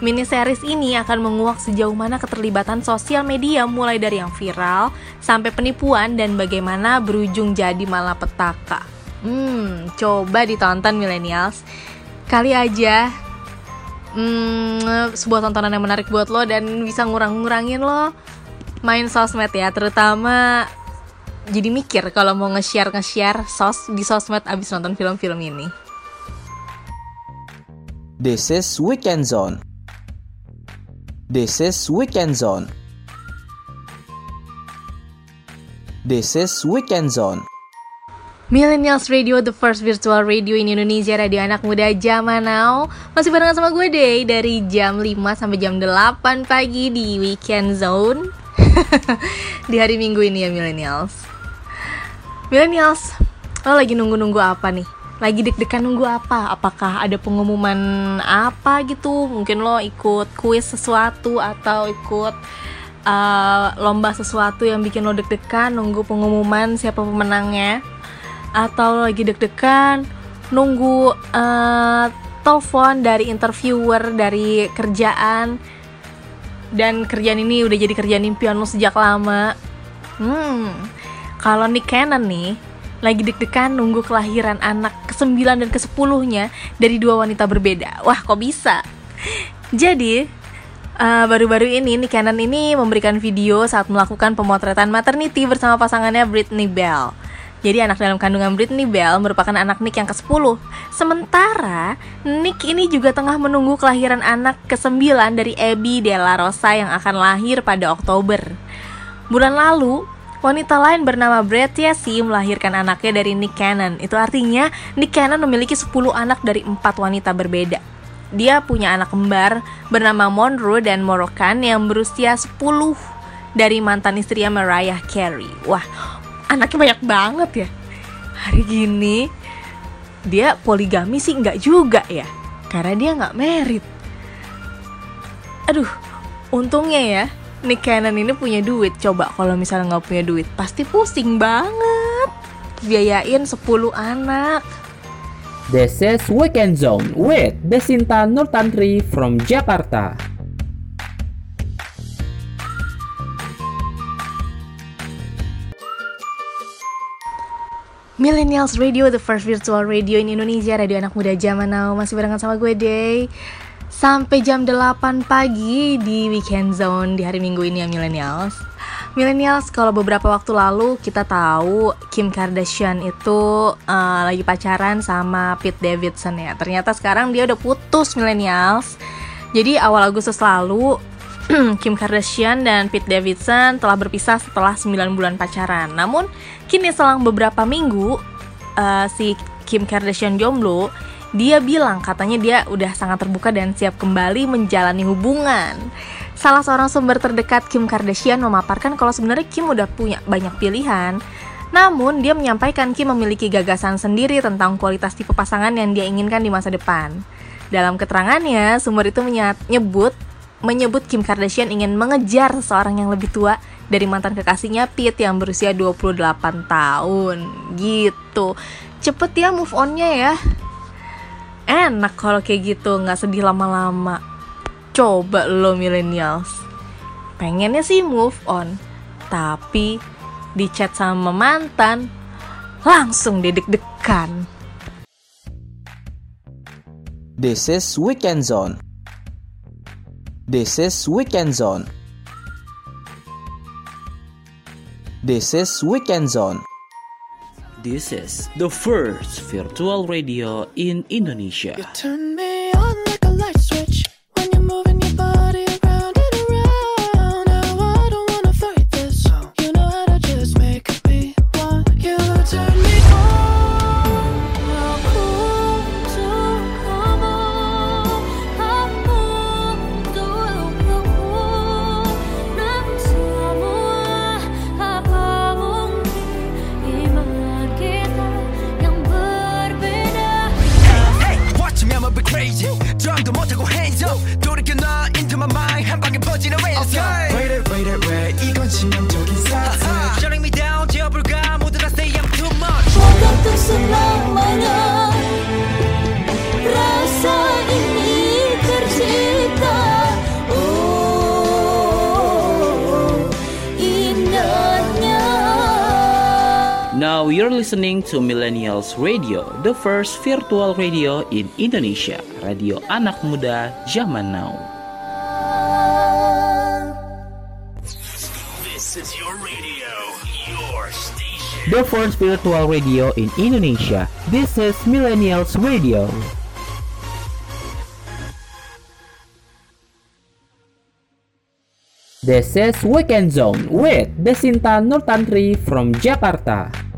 Mini 0.00 0.24
series 0.24 0.64
ini 0.64 0.96
akan 0.96 1.20
menguak 1.20 1.60
sejauh 1.60 1.92
mana 1.92 2.16
keterlibatan 2.16 2.80
sosial 2.80 3.20
media 3.20 3.68
mulai 3.68 4.00
dari 4.00 4.16
yang 4.16 4.32
viral 4.32 4.88
sampai 5.20 5.52
penipuan 5.52 6.16
dan 6.16 6.40
bagaimana 6.40 7.04
berujung 7.04 7.52
jadi 7.52 7.84
malapetaka. 7.84 8.80
Hmm, 9.20 9.92
coba 10.00 10.48
ditonton 10.48 10.96
millennials. 10.96 11.60
Kali 12.32 12.56
aja 12.56 13.12
hmm, 14.16 15.12
sebuah 15.12 15.44
tontonan 15.44 15.76
yang 15.76 15.84
menarik 15.84 16.08
buat 16.08 16.32
lo 16.32 16.48
dan 16.48 16.64
bisa 16.82 17.04
ngurang-ngurangin 17.04 17.84
lo 17.84 18.16
main 18.80 19.06
sosmed 19.12 19.52
ya 19.52 19.68
terutama 19.68 20.64
jadi 21.50 21.68
mikir 21.68 22.04
kalau 22.14 22.32
mau 22.32 22.48
nge-share 22.56 22.94
nge-share 22.94 23.44
sos 23.44 23.90
di 23.92 24.06
sosmed 24.06 24.46
abis 24.46 24.70
nonton 24.72 24.94
film-film 24.94 25.40
ini. 25.40 25.89
This 28.20 28.52
is 28.52 28.76
Weekend 28.76 29.24
Zone. 29.24 29.64
This 31.24 31.56
is 31.56 31.88
Weekend 31.88 32.36
Zone. 32.36 32.68
This 36.04 36.36
is 36.36 36.52
Weekend 36.60 37.16
Zone. 37.16 37.48
Millennials 38.52 39.08
Radio, 39.08 39.40
the 39.40 39.56
first 39.56 39.80
virtual 39.80 40.20
radio 40.20 40.52
in 40.52 40.68
Indonesia, 40.68 41.16
radio 41.16 41.48
anak 41.48 41.64
muda 41.64 41.88
zaman 41.96 42.44
now 42.44 42.92
Masih 43.16 43.32
barengan 43.32 43.56
sama 43.56 43.72
gue 43.72 43.88
deh, 43.88 44.28
dari 44.28 44.68
jam 44.68 45.00
5 45.00 45.16
sampai 45.16 45.56
jam 45.56 45.80
8 45.80 46.44
pagi 46.44 46.92
di 46.92 47.16
Weekend 47.16 47.80
Zone 47.80 48.28
Di 49.72 49.80
hari 49.80 49.96
minggu 49.96 50.20
ini 50.20 50.44
ya 50.44 50.52
Millennials 50.52 51.24
Millennials, 52.52 53.16
lo 53.64 53.80
lagi 53.80 53.96
nunggu-nunggu 53.96 54.44
apa 54.44 54.68
nih? 54.68 54.99
Lagi 55.20 55.44
deg-degan 55.44 55.84
nunggu 55.84 56.08
apa? 56.08 56.56
Apakah 56.56 57.04
ada 57.04 57.20
pengumuman 57.20 57.78
apa 58.24 58.80
gitu? 58.88 59.28
Mungkin 59.28 59.60
lo 59.60 59.76
ikut 59.78 60.32
kuis 60.34 60.64
sesuatu 60.64 61.36
atau 61.36 61.92
ikut 61.92 62.34
uh, 63.04 63.66
lomba 63.76 64.16
sesuatu 64.16 64.64
yang 64.64 64.80
bikin 64.80 65.04
lo 65.04 65.12
deg-degan 65.12 65.76
nunggu 65.76 66.08
pengumuman 66.08 66.80
siapa 66.80 67.04
pemenangnya? 67.04 67.84
Atau 68.56 69.04
lagi 69.04 69.22
deg-degan 69.28 70.08
nunggu 70.50 71.12
uh, 71.36 72.08
telepon 72.40 73.04
dari 73.04 73.28
interviewer 73.28 74.16
dari 74.16 74.66
kerjaan 74.72 75.60
dan 76.72 77.04
kerjaan 77.04 77.44
ini 77.44 77.68
udah 77.68 77.76
jadi 77.76 77.92
kerjaan 77.92 78.24
impian 78.24 78.56
lo 78.56 78.64
sejak 78.64 78.96
lama. 78.96 79.52
Hmm, 80.16 80.72
kalau 81.44 81.68
Nick 81.68 81.84
Cannon 81.84 82.24
nih 82.24 82.69
lagi 83.00 83.24
deg-degan 83.24 83.76
nunggu 83.76 84.04
kelahiran 84.04 84.60
anak 84.60 84.92
ke-9 85.08 85.40
dan 85.40 85.68
ke-10-nya 85.72 86.52
dari 86.76 86.96
dua 87.00 87.24
wanita 87.24 87.48
berbeda. 87.48 88.04
Wah, 88.04 88.20
kok 88.20 88.40
bisa? 88.40 88.84
Jadi, 89.72 90.28
uh, 91.00 91.24
baru-baru 91.24 91.80
ini 91.80 91.96
Nick 91.96 92.12
Cannon 92.12 92.36
ini 92.36 92.76
memberikan 92.76 93.16
video 93.16 93.64
saat 93.64 93.88
melakukan 93.88 94.36
pemotretan 94.36 94.92
maternity 94.92 95.48
bersama 95.48 95.80
pasangannya 95.80 96.28
Britney 96.28 96.68
Bell. 96.68 97.16
Jadi 97.60 97.76
anak 97.84 98.00
dalam 98.00 98.16
kandungan 98.16 98.56
Britney 98.56 98.88
Bell 98.88 99.20
merupakan 99.20 99.52
anak 99.52 99.84
Nick 99.84 100.00
yang 100.00 100.08
ke-10. 100.08 100.56
Sementara 100.96 102.00
Nick 102.24 102.64
ini 102.64 102.88
juga 102.88 103.12
tengah 103.12 103.36
menunggu 103.36 103.76
kelahiran 103.76 104.24
anak 104.24 104.56
ke-9 104.64 104.96
dari 105.36 105.52
Abby 105.60 106.00
Della 106.00 106.40
Rosa 106.40 106.72
yang 106.72 106.88
akan 106.88 107.14
lahir 107.20 107.60
pada 107.60 107.92
Oktober. 107.92 108.40
Bulan 109.28 109.52
lalu, 109.52 110.08
wanita 110.40 110.80
lain 110.80 111.04
bernama 111.04 111.44
Brett 111.44 111.76
Yesi 111.76 112.24
melahirkan 112.24 112.72
anaknya 112.72 113.20
dari 113.20 113.36
Nick 113.36 113.56
Cannon. 113.56 114.00
Itu 114.00 114.16
artinya 114.16 114.72
Nick 114.96 115.12
Cannon 115.12 115.40
memiliki 115.40 115.76
10 115.76 115.92
anak 116.12 116.40
dari 116.40 116.64
empat 116.64 116.96
wanita 116.96 117.36
berbeda. 117.36 117.80
Dia 118.30 118.64
punya 118.64 118.96
anak 118.96 119.12
kembar 119.12 119.60
bernama 119.92 120.32
Monroe 120.32 120.80
dan 120.80 121.04
Moroccan 121.04 121.60
yang 121.60 121.90
berusia 121.90 122.38
10 122.38 122.56
dari 123.52 123.82
mantan 123.82 124.16
istrinya 124.16 124.62
Mariah 124.62 125.02
Carey. 125.10 125.50
Wah, 125.66 125.82
anaknya 126.48 126.78
banyak 126.78 127.00
banget 127.04 127.50
ya. 127.66 127.68
Hari 128.40 128.62
gini 128.64 129.28
dia 130.20 130.52
poligami 130.56 131.16
sih 131.16 131.32
nggak 131.32 131.58
juga 131.60 132.04
ya, 132.08 132.28
karena 132.68 132.94
dia 132.96 133.10
nggak 133.16 133.36
merit. 133.36 133.84
Aduh, 135.68 135.88
untungnya 136.52 137.00
ya 137.00 137.24
Nick 137.60 137.84
Cannon 137.84 138.16
ini 138.16 138.32
punya 138.32 138.64
duit. 138.64 138.96
Coba 138.96 139.28
kalau 139.36 139.52
misalnya 139.52 139.96
nggak 139.96 140.08
punya 140.08 140.24
duit, 140.24 140.48
pasti 140.56 140.80
pusing 140.80 141.36
banget. 141.36 142.28
Biayain 142.80 143.44
10 143.44 143.60
anak. 143.92 144.64
This 145.68 146.00
is 146.00 146.24
Weekend 146.32 146.80
Zone 146.80 147.12
with 147.12 147.54
Desinta 147.60 148.24
Nurtantri 148.24 149.04
from 149.04 149.36
Jakarta. 149.44 150.16
Millennials 158.20 158.76
Radio, 158.76 159.08
the 159.08 159.20
first 159.20 159.48
virtual 159.48 159.80
radio 159.84 160.20
in 160.20 160.28
Indonesia, 160.28 160.76
radio 160.76 161.00
anak 161.00 161.16
muda 161.16 161.32
zaman 161.36 161.72
now. 161.72 161.96
Masih 161.96 162.16
barengan 162.16 162.36
sama 162.36 162.56
gue, 162.60 162.72
Day. 162.76 163.32
Sampai 164.00 164.40
jam 164.40 164.64
8 164.64 165.28
pagi 165.28 166.00
di 166.00 166.32
Weekend 166.32 166.72
Zone 166.72 167.20
di 167.20 167.22
hari 167.28 167.36
Minggu 167.36 167.60
ini 167.68 167.84
ya, 167.84 167.86
Millennials. 167.92 168.56
Millennials, 169.12 169.68
kalau 169.68 169.92
beberapa 169.92 170.24
waktu 170.24 170.56
lalu 170.56 170.96
kita 171.04 171.20
tahu 171.28 171.92
Kim 172.08 172.32
Kardashian 172.32 173.04
itu 173.04 173.40
uh, 173.76 174.22
lagi 174.24 174.40
pacaran 174.40 175.04
sama 175.04 175.60
Pete 175.60 175.76
Davidson 175.84 176.40
ya. 176.40 176.56
Ternyata 176.56 176.96
sekarang 176.96 177.36
dia 177.36 177.44
udah 177.44 177.60
putus, 177.60 178.16
Millennials. 178.16 178.96
Jadi 179.52 179.76
awal 179.76 180.08
Agustus 180.08 180.40
lalu 180.40 180.96
Kim 181.84 181.92
Kardashian 181.92 182.64
dan 182.64 182.88
Pete 182.88 183.04
Davidson 183.04 183.84
telah 183.84 184.00
berpisah 184.00 184.40
setelah 184.40 184.80
9 184.80 184.96
bulan 185.12 185.36
pacaran. 185.36 185.92
Namun, 185.92 186.24
kini 186.72 186.88
selang 186.88 187.20
beberapa 187.20 187.68
minggu, 187.68 188.16
uh, 188.80 189.06
si 189.12 189.36
Kim 189.68 189.84
Kardashian 189.84 190.40
jomblo, 190.40 190.88
dia 191.30 191.62
bilang 191.62 192.02
katanya 192.02 192.38
dia 192.42 192.58
udah 192.66 192.90
sangat 192.94 193.22
terbuka 193.22 193.54
dan 193.54 193.70
siap 193.74 193.94
kembali 193.98 194.50
menjalani 194.50 195.06
hubungan. 195.06 195.78
Salah 196.34 196.64
seorang 196.64 196.88
sumber 196.90 197.20
terdekat 197.20 197.68
Kim 197.70 197.86
Kardashian 197.86 198.40
memaparkan 198.42 198.98
kalau 198.98 199.14
sebenarnya 199.14 199.46
Kim 199.46 199.70
udah 199.70 199.86
punya 199.86 200.18
banyak 200.26 200.56
pilihan. 200.58 201.22
Namun, 201.70 202.18
dia 202.18 202.34
menyampaikan 202.34 202.90
Kim 202.90 203.14
memiliki 203.14 203.46
gagasan 203.46 203.94
sendiri 203.94 204.42
tentang 204.42 204.74
kualitas 204.74 205.14
tipe 205.14 205.30
pasangan 205.30 205.70
yang 205.70 205.94
dia 205.94 206.02
inginkan 206.02 206.42
di 206.42 206.50
masa 206.50 206.66
depan. 206.66 207.14
Dalam 207.70 207.94
keterangannya, 207.94 208.82
sumber 208.82 209.14
itu 209.14 209.22
menyebut 209.22 210.10
menyebut 210.60 211.06
Kim 211.08 211.24
Kardashian 211.24 211.72
ingin 211.72 211.96
mengejar 211.96 212.52
seorang 212.60 213.00
yang 213.00 213.08
lebih 213.08 213.32
tua 213.32 213.56
dari 213.88 214.04
mantan 214.04 214.36
kekasihnya 214.36 214.92
Pete 214.92 215.24
yang 215.24 215.40
berusia 215.40 215.72
28 215.72 216.20
tahun 216.68 217.36
gitu 217.80 218.54
cepet 219.00 219.30
ya 219.34 219.48
move 219.50 219.72
onnya 219.72 220.10
ya 220.12 220.32
enak 221.70 222.18
kalau 222.18 222.42
kayak 222.42 222.74
gitu 222.74 222.98
nggak 222.98 223.14
sedih 223.14 223.46
lama-lama 223.46 224.18
coba 224.90 225.46
lo 225.46 225.78
millennials 225.78 226.50
pengennya 227.38 227.86
sih 227.86 228.02
move 228.02 228.34
on 228.50 228.74
tapi 229.30 230.02
di 230.58 230.66
chat 230.74 230.90
sama 230.98 231.30
mantan 231.30 232.10
langsung 232.82 233.38
dedek-dekan 233.38 234.58
This 237.40 237.72
is 237.72 237.96
Weekend 237.96 238.44
Zone. 238.44 238.76
This 240.44 240.76
is 240.76 241.08
Weekend 241.08 241.56
Zone. 241.56 241.88
This 245.24 245.56
is 245.56 245.72
Weekend 245.80 246.28
Zone. 246.28 246.60
This 247.82 248.12
is 248.12 248.50
the 248.60 248.68
first 248.68 249.40
virtual 249.48 250.04
radio 250.06 250.68
in 250.76 251.00
Indonesia. 251.08 251.80
Listening 307.80 308.04
to 308.04 308.20
Millennials 308.20 308.92
Radio, 309.00 309.48
the 309.64 309.72
first 309.72 310.20
virtual 310.20 310.76
radio 310.76 311.24
in 311.32 311.48
Indonesia. 311.56 312.20
Radio 312.44 312.76
anak 312.92 313.24
muda 313.24 313.72
zaman 313.88 314.36
now. 314.36 314.52
This 318.68 319.00
is 319.00 319.08
your 319.16 319.32
radio, 319.40 319.96
your 320.44 320.92
station. 320.92 321.72
The 321.72 321.80
first 321.88 322.20
virtual 322.20 322.68
radio 322.68 323.16
in 323.16 323.32
Indonesia. 323.40 324.12
This 324.28 324.60
is 324.60 324.76
Millennials 324.84 325.56
Radio. 325.56 326.04
This 332.20 332.52
is 332.60 332.76
Weekend 332.84 333.32
Zone 333.32 333.72
with 333.72 334.12
Desinta 334.20 334.84
Nurtantri 334.84 335.56
from 335.56 335.96
Jakarta. 335.96 336.89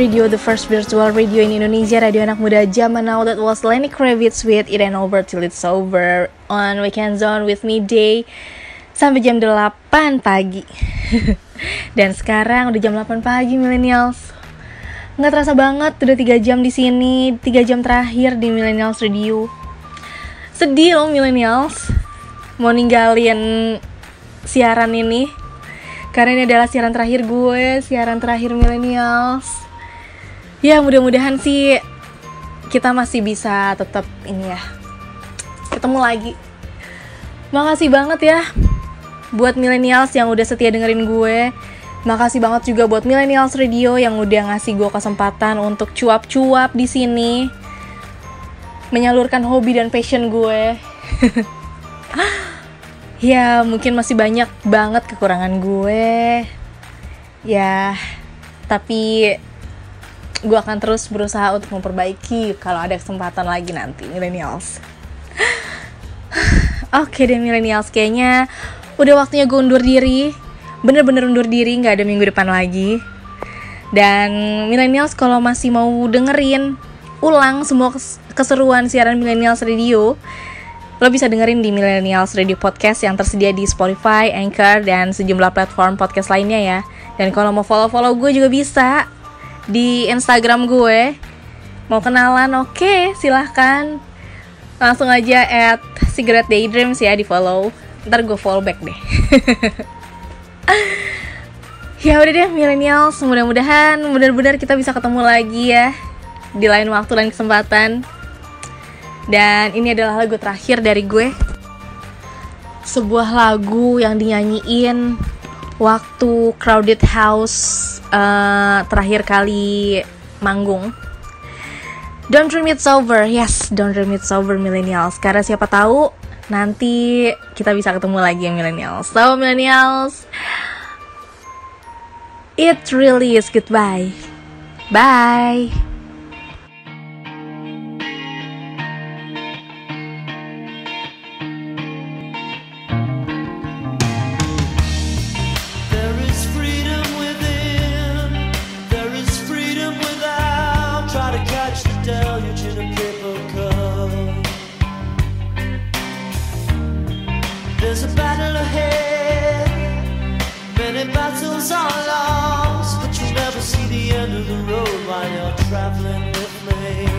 Radio, 0.00 0.32
the 0.32 0.40
first 0.40 0.72
virtual 0.72 1.12
radio 1.12 1.44
in 1.44 1.60
Indonesia, 1.60 2.00
radio 2.00 2.24
anak 2.24 2.40
muda 2.40 2.64
zaman 2.64 3.04
now 3.04 3.20
that 3.20 3.36
was 3.36 3.60
Lenny 3.60 3.84
Kravitz 3.84 4.48
with 4.48 4.64
It 4.72 4.80
Ain't 4.80 4.96
Over 4.96 5.20
Till 5.20 5.44
It's 5.44 5.60
Over 5.60 6.32
on 6.48 6.80
Weekend 6.80 7.20
Zone 7.20 7.44
with 7.44 7.68
me 7.68 7.84
day 7.84 8.24
sampai 8.96 9.20
jam 9.20 9.36
8 9.44 9.76
pagi. 10.24 10.64
Dan 12.00 12.16
sekarang 12.16 12.72
udah 12.72 12.80
jam 12.80 12.96
8 12.96 13.20
pagi 13.20 13.60
Millennials. 13.60 14.32
Nggak 15.20 15.36
terasa 15.36 15.52
banget 15.52 15.92
udah 16.00 16.16
3 16.16 16.40
jam 16.48 16.64
di 16.64 16.72
sini, 16.72 17.36
3 17.36 17.68
jam 17.68 17.84
terakhir 17.84 18.40
di 18.40 18.48
Millennials 18.48 19.04
Radio. 19.04 19.52
Sedih 20.56 20.96
loh 20.96 21.12
Millennials. 21.12 21.92
Mau 22.56 22.72
ninggalin 22.72 23.76
siaran 24.48 24.96
ini 24.96 25.28
karena 26.16 26.40
ini 26.40 26.42
adalah 26.48 26.72
siaran 26.72 26.96
terakhir 26.96 27.28
gue, 27.28 27.84
siaran 27.84 28.16
terakhir 28.16 28.56
millennials. 28.56 29.59
Ya 30.60 30.84
mudah-mudahan 30.84 31.40
sih 31.40 31.80
kita 32.68 32.92
masih 32.92 33.24
bisa 33.24 33.72
tetap 33.80 34.04
ini 34.28 34.52
ya 34.52 34.60
ketemu 35.72 35.98
lagi. 35.98 36.32
Makasih 37.50 37.88
banget 37.88 38.20
ya 38.28 38.40
buat 39.32 39.56
millennials 39.56 40.12
yang 40.12 40.28
udah 40.28 40.44
setia 40.44 40.68
dengerin 40.68 41.08
gue. 41.08 41.48
Makasih 42.04 42.40
banget 42.40 42.72
juga 42.72 42.84
buat 42.88 43.04
millennials 43.04 43.56
radio 43.56 43.96
yang 43.96 44.16
udah 44.20 44.52
ngasih 44.52 44.76
gue 44.76 44.88
kesempatan 44.88 45.60
untuk 45.60 45.92
cuap-cuap 45.92 46.72
di 46.72 46.88
sini, 46.88 47.48
menyalurkan 48.88 49.44
hobi 49.44 49.76
dan 49.76 49.92
passion 49.92 50.32
gue. 50.32 50.76
ya 53.20 53.60
mungkin 53.68 53.92
masih 53.92 54.16
banyak 54.16 54.48
banget 54.64 55.04
kekurangan 55.04 55.60
gue 55.60 56.48
ya 57.44 57.92
tapi 58.64 59.36
gue 60.40 60.58
akan 60.58 60.80
terus 60.80 61.08
berusaha 61.12 61.52
untuk 61.52 61.68
memperbaiki 61.76 62.56
kalau 62.56 62.80
ada 62.80 62.96
kesempatan 62.96 63.44
lagi 63.44 63.76
nanti 63.76 64.08
millennials. 64.08 64.80
Oke 67.02 67.28
deh 67.28 67.36
millennials 67.36 67.92
kayaknya 67.92 68.48
udah 68.96 69.24
waktunya 69.24 69.44
gue 69.44 69.58
undur 69.58 69.82
diri. 69.82 70.32
Bener-bener 70.80 71.28
undur 71.28 71.44
diri 71.44 71.76
nggak 71.76 72.00
ada 72.00 72.04
minggu 72.08 72.32
depan 72.32 72.48
lagi. 72.48 72.96
Dan 73.92 74.30
millennials 74.70 75.12
kalau 75.12 75.42
masih 75.42 75.74
mau 75.74 75.90
dengerin 76.08 76.78
ulang 77.20 77.68
semua 77.68 77.92
keseruan 78.32 78.88
siaran 78.88 79.20
millennials 79.20 79.60
radio 79.60 80.16
Lo 81.00 81.08
bisa 81.08 81.32
dengerin 81.32 81.64
di 81.64 81.72
Millennials 81.72 82.36
Radio 82.36 82.60
Podcast 82.60 83.00
yang 83.00 83.16
tersedia 83.16 83.56
di 83.56 83.64
Spotify, 83.64 84.36
Anchor, 84.36 84.84
dan 84.84 85.16
sejumlah 85.16 85.48
platform 85.56 85.96
podcast 85.96 86.28
lainnya 86.28 86.60
ya. 86.60 86.78
Dan 87.16 87.32
kalau 87.32 87.56
mau 87.56 87.64
follow-follow 87.64 88.12
gue 88.20 88.36
juga 88.36 88.52
bisa 88.52 89.08
di 89.70 90.10
Instagram 90.10 90.66
gue. 90.66 91.14
Mau 91.86 92.02
kenalan, 92.02 92.50
oke 92.66 93.14
silahkan. 93.18 93.98
Langsung 94.82 95.06
aja 95.06 95.46
at 95.46 95.80
Cigarette 96.10 96.50
Daydreams 96.50 96.98
ya 96.98 97.14
di 97.14 97.22
follow. 97.22 97.70
Ntar 98.06 98.26
gue 98.26 98.36
follow 98.38 98.60
back 98.60 98.82
deh. 98.82 98.98
ya 102.06 102.18
udah 102.18 102.32
deh 102.32 102.48
millennials, 102.50 103.18
mudah-mudahan 103.22 104.02
benar-benar 104.10 104.58
kita 104.58 104.74
bisa 104.74 104.90
ketemu 104.90 105.20
lagi 105.22 105.70
ya 105.70 105.94
di 106.54 106.66
lain 106.66 106.90
waktu 106.90 107.12
lain 107.14 107.30
kesempatan. 107.30 108.02
Dan 109.30 109.66
ini 109.78 109.94
adalah 109.94 110.26
lagu 110.26 110.34
terakhir 110.34 110.82
dari 110.82 111.06
gue. 111.06 111.30
Sebuah 112.82 113.30
lagu 113.30 114.02
yang 114.02 114.18
dinyanyiin 114.18 115.14
waktu 115.80 116.52
Crowded 116.60 117.00
House 117.00 117.98
uh, 118.12 118.84
terakhir 118.86 119.24
kali 119.24 120.04
manggung. 120.44 120.92
Don't 122.30 122.46
dream 122.46 122.70
it's 122.70 122.86
over, 122.86 123.26
yes, 123.26 123.72
don't 123.74 123.90
dream 123.90 124.14
it's 124.14 124.30
over 124.30 124.54
millennials. 124.54 125.18
Karena 125.18 125.42
siapa 125.42 125.66
tahu 125.66 126.14
nanti 126.46 127.26
kita 127.58 127.74
bisa 127.74 127.90
ketemu 127.90 128.22
lagi 128.22 128.46
ya 128.46 128.52
millennials. 128.54 129.10
So 129.10 129.34
millennials, 129.34 130.30
it 132.54 132.78
really 132.94 133.34
is 133.34 133.50
goodbye. 133.50 134.14
Bye. 134.94 135.89
Are 161.72 162.06
lost, 162.06 163.00
but 163.00 163.20
you'll 163.20 163.34
never 163.34 163.60
see 163.60 163.86
the 163.86 164.12
end 164.12 164.34
of 164.34 164.46
the 164.46 164.56
road 164.72 165.06
while 165.06 165.30
you're 165.30 165.56
traveling 165.68 166.26
with 166.32 166.66
me. 166.66 167.09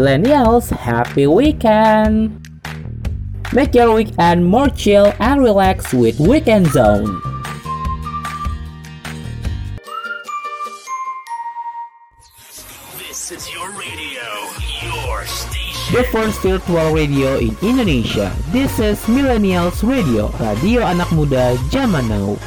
Millennials, 0.00 0.72
happy 0.72 1.28
weekend! 1.28 2.32
Make 3.52 3.76
your 3.76 3.92
weekend 3.92 4.48
more 4.48 4.72
chill 4.72 5.12
and 5.20 5.44
relax 5.44 5.92
with 5.92 6.16
Weekend 6.16 6.72
Zone. 6.72 7.20
This 12.96 13.28
is 13.28 13.44
your 13.52 13.68
radio, 13.76 14.24
your 14.88 15.28
station. 15.28 15.92
The 15.92 16.08
first 16.08 16.40
virtual 16.40 16.96
radio 16.96 17.36
in 17.36 17.52
Indonesia. 17.60 18.32
This 18.56 18.80
is 18.80 18.96
Millennials 19.04 19.84
Radio, 19.84 20.32
radio 20.40 20.80
anak 20.80 21.12
muda 21.12 21.60
zaman 21.68 22.08
now. 22.08 22.40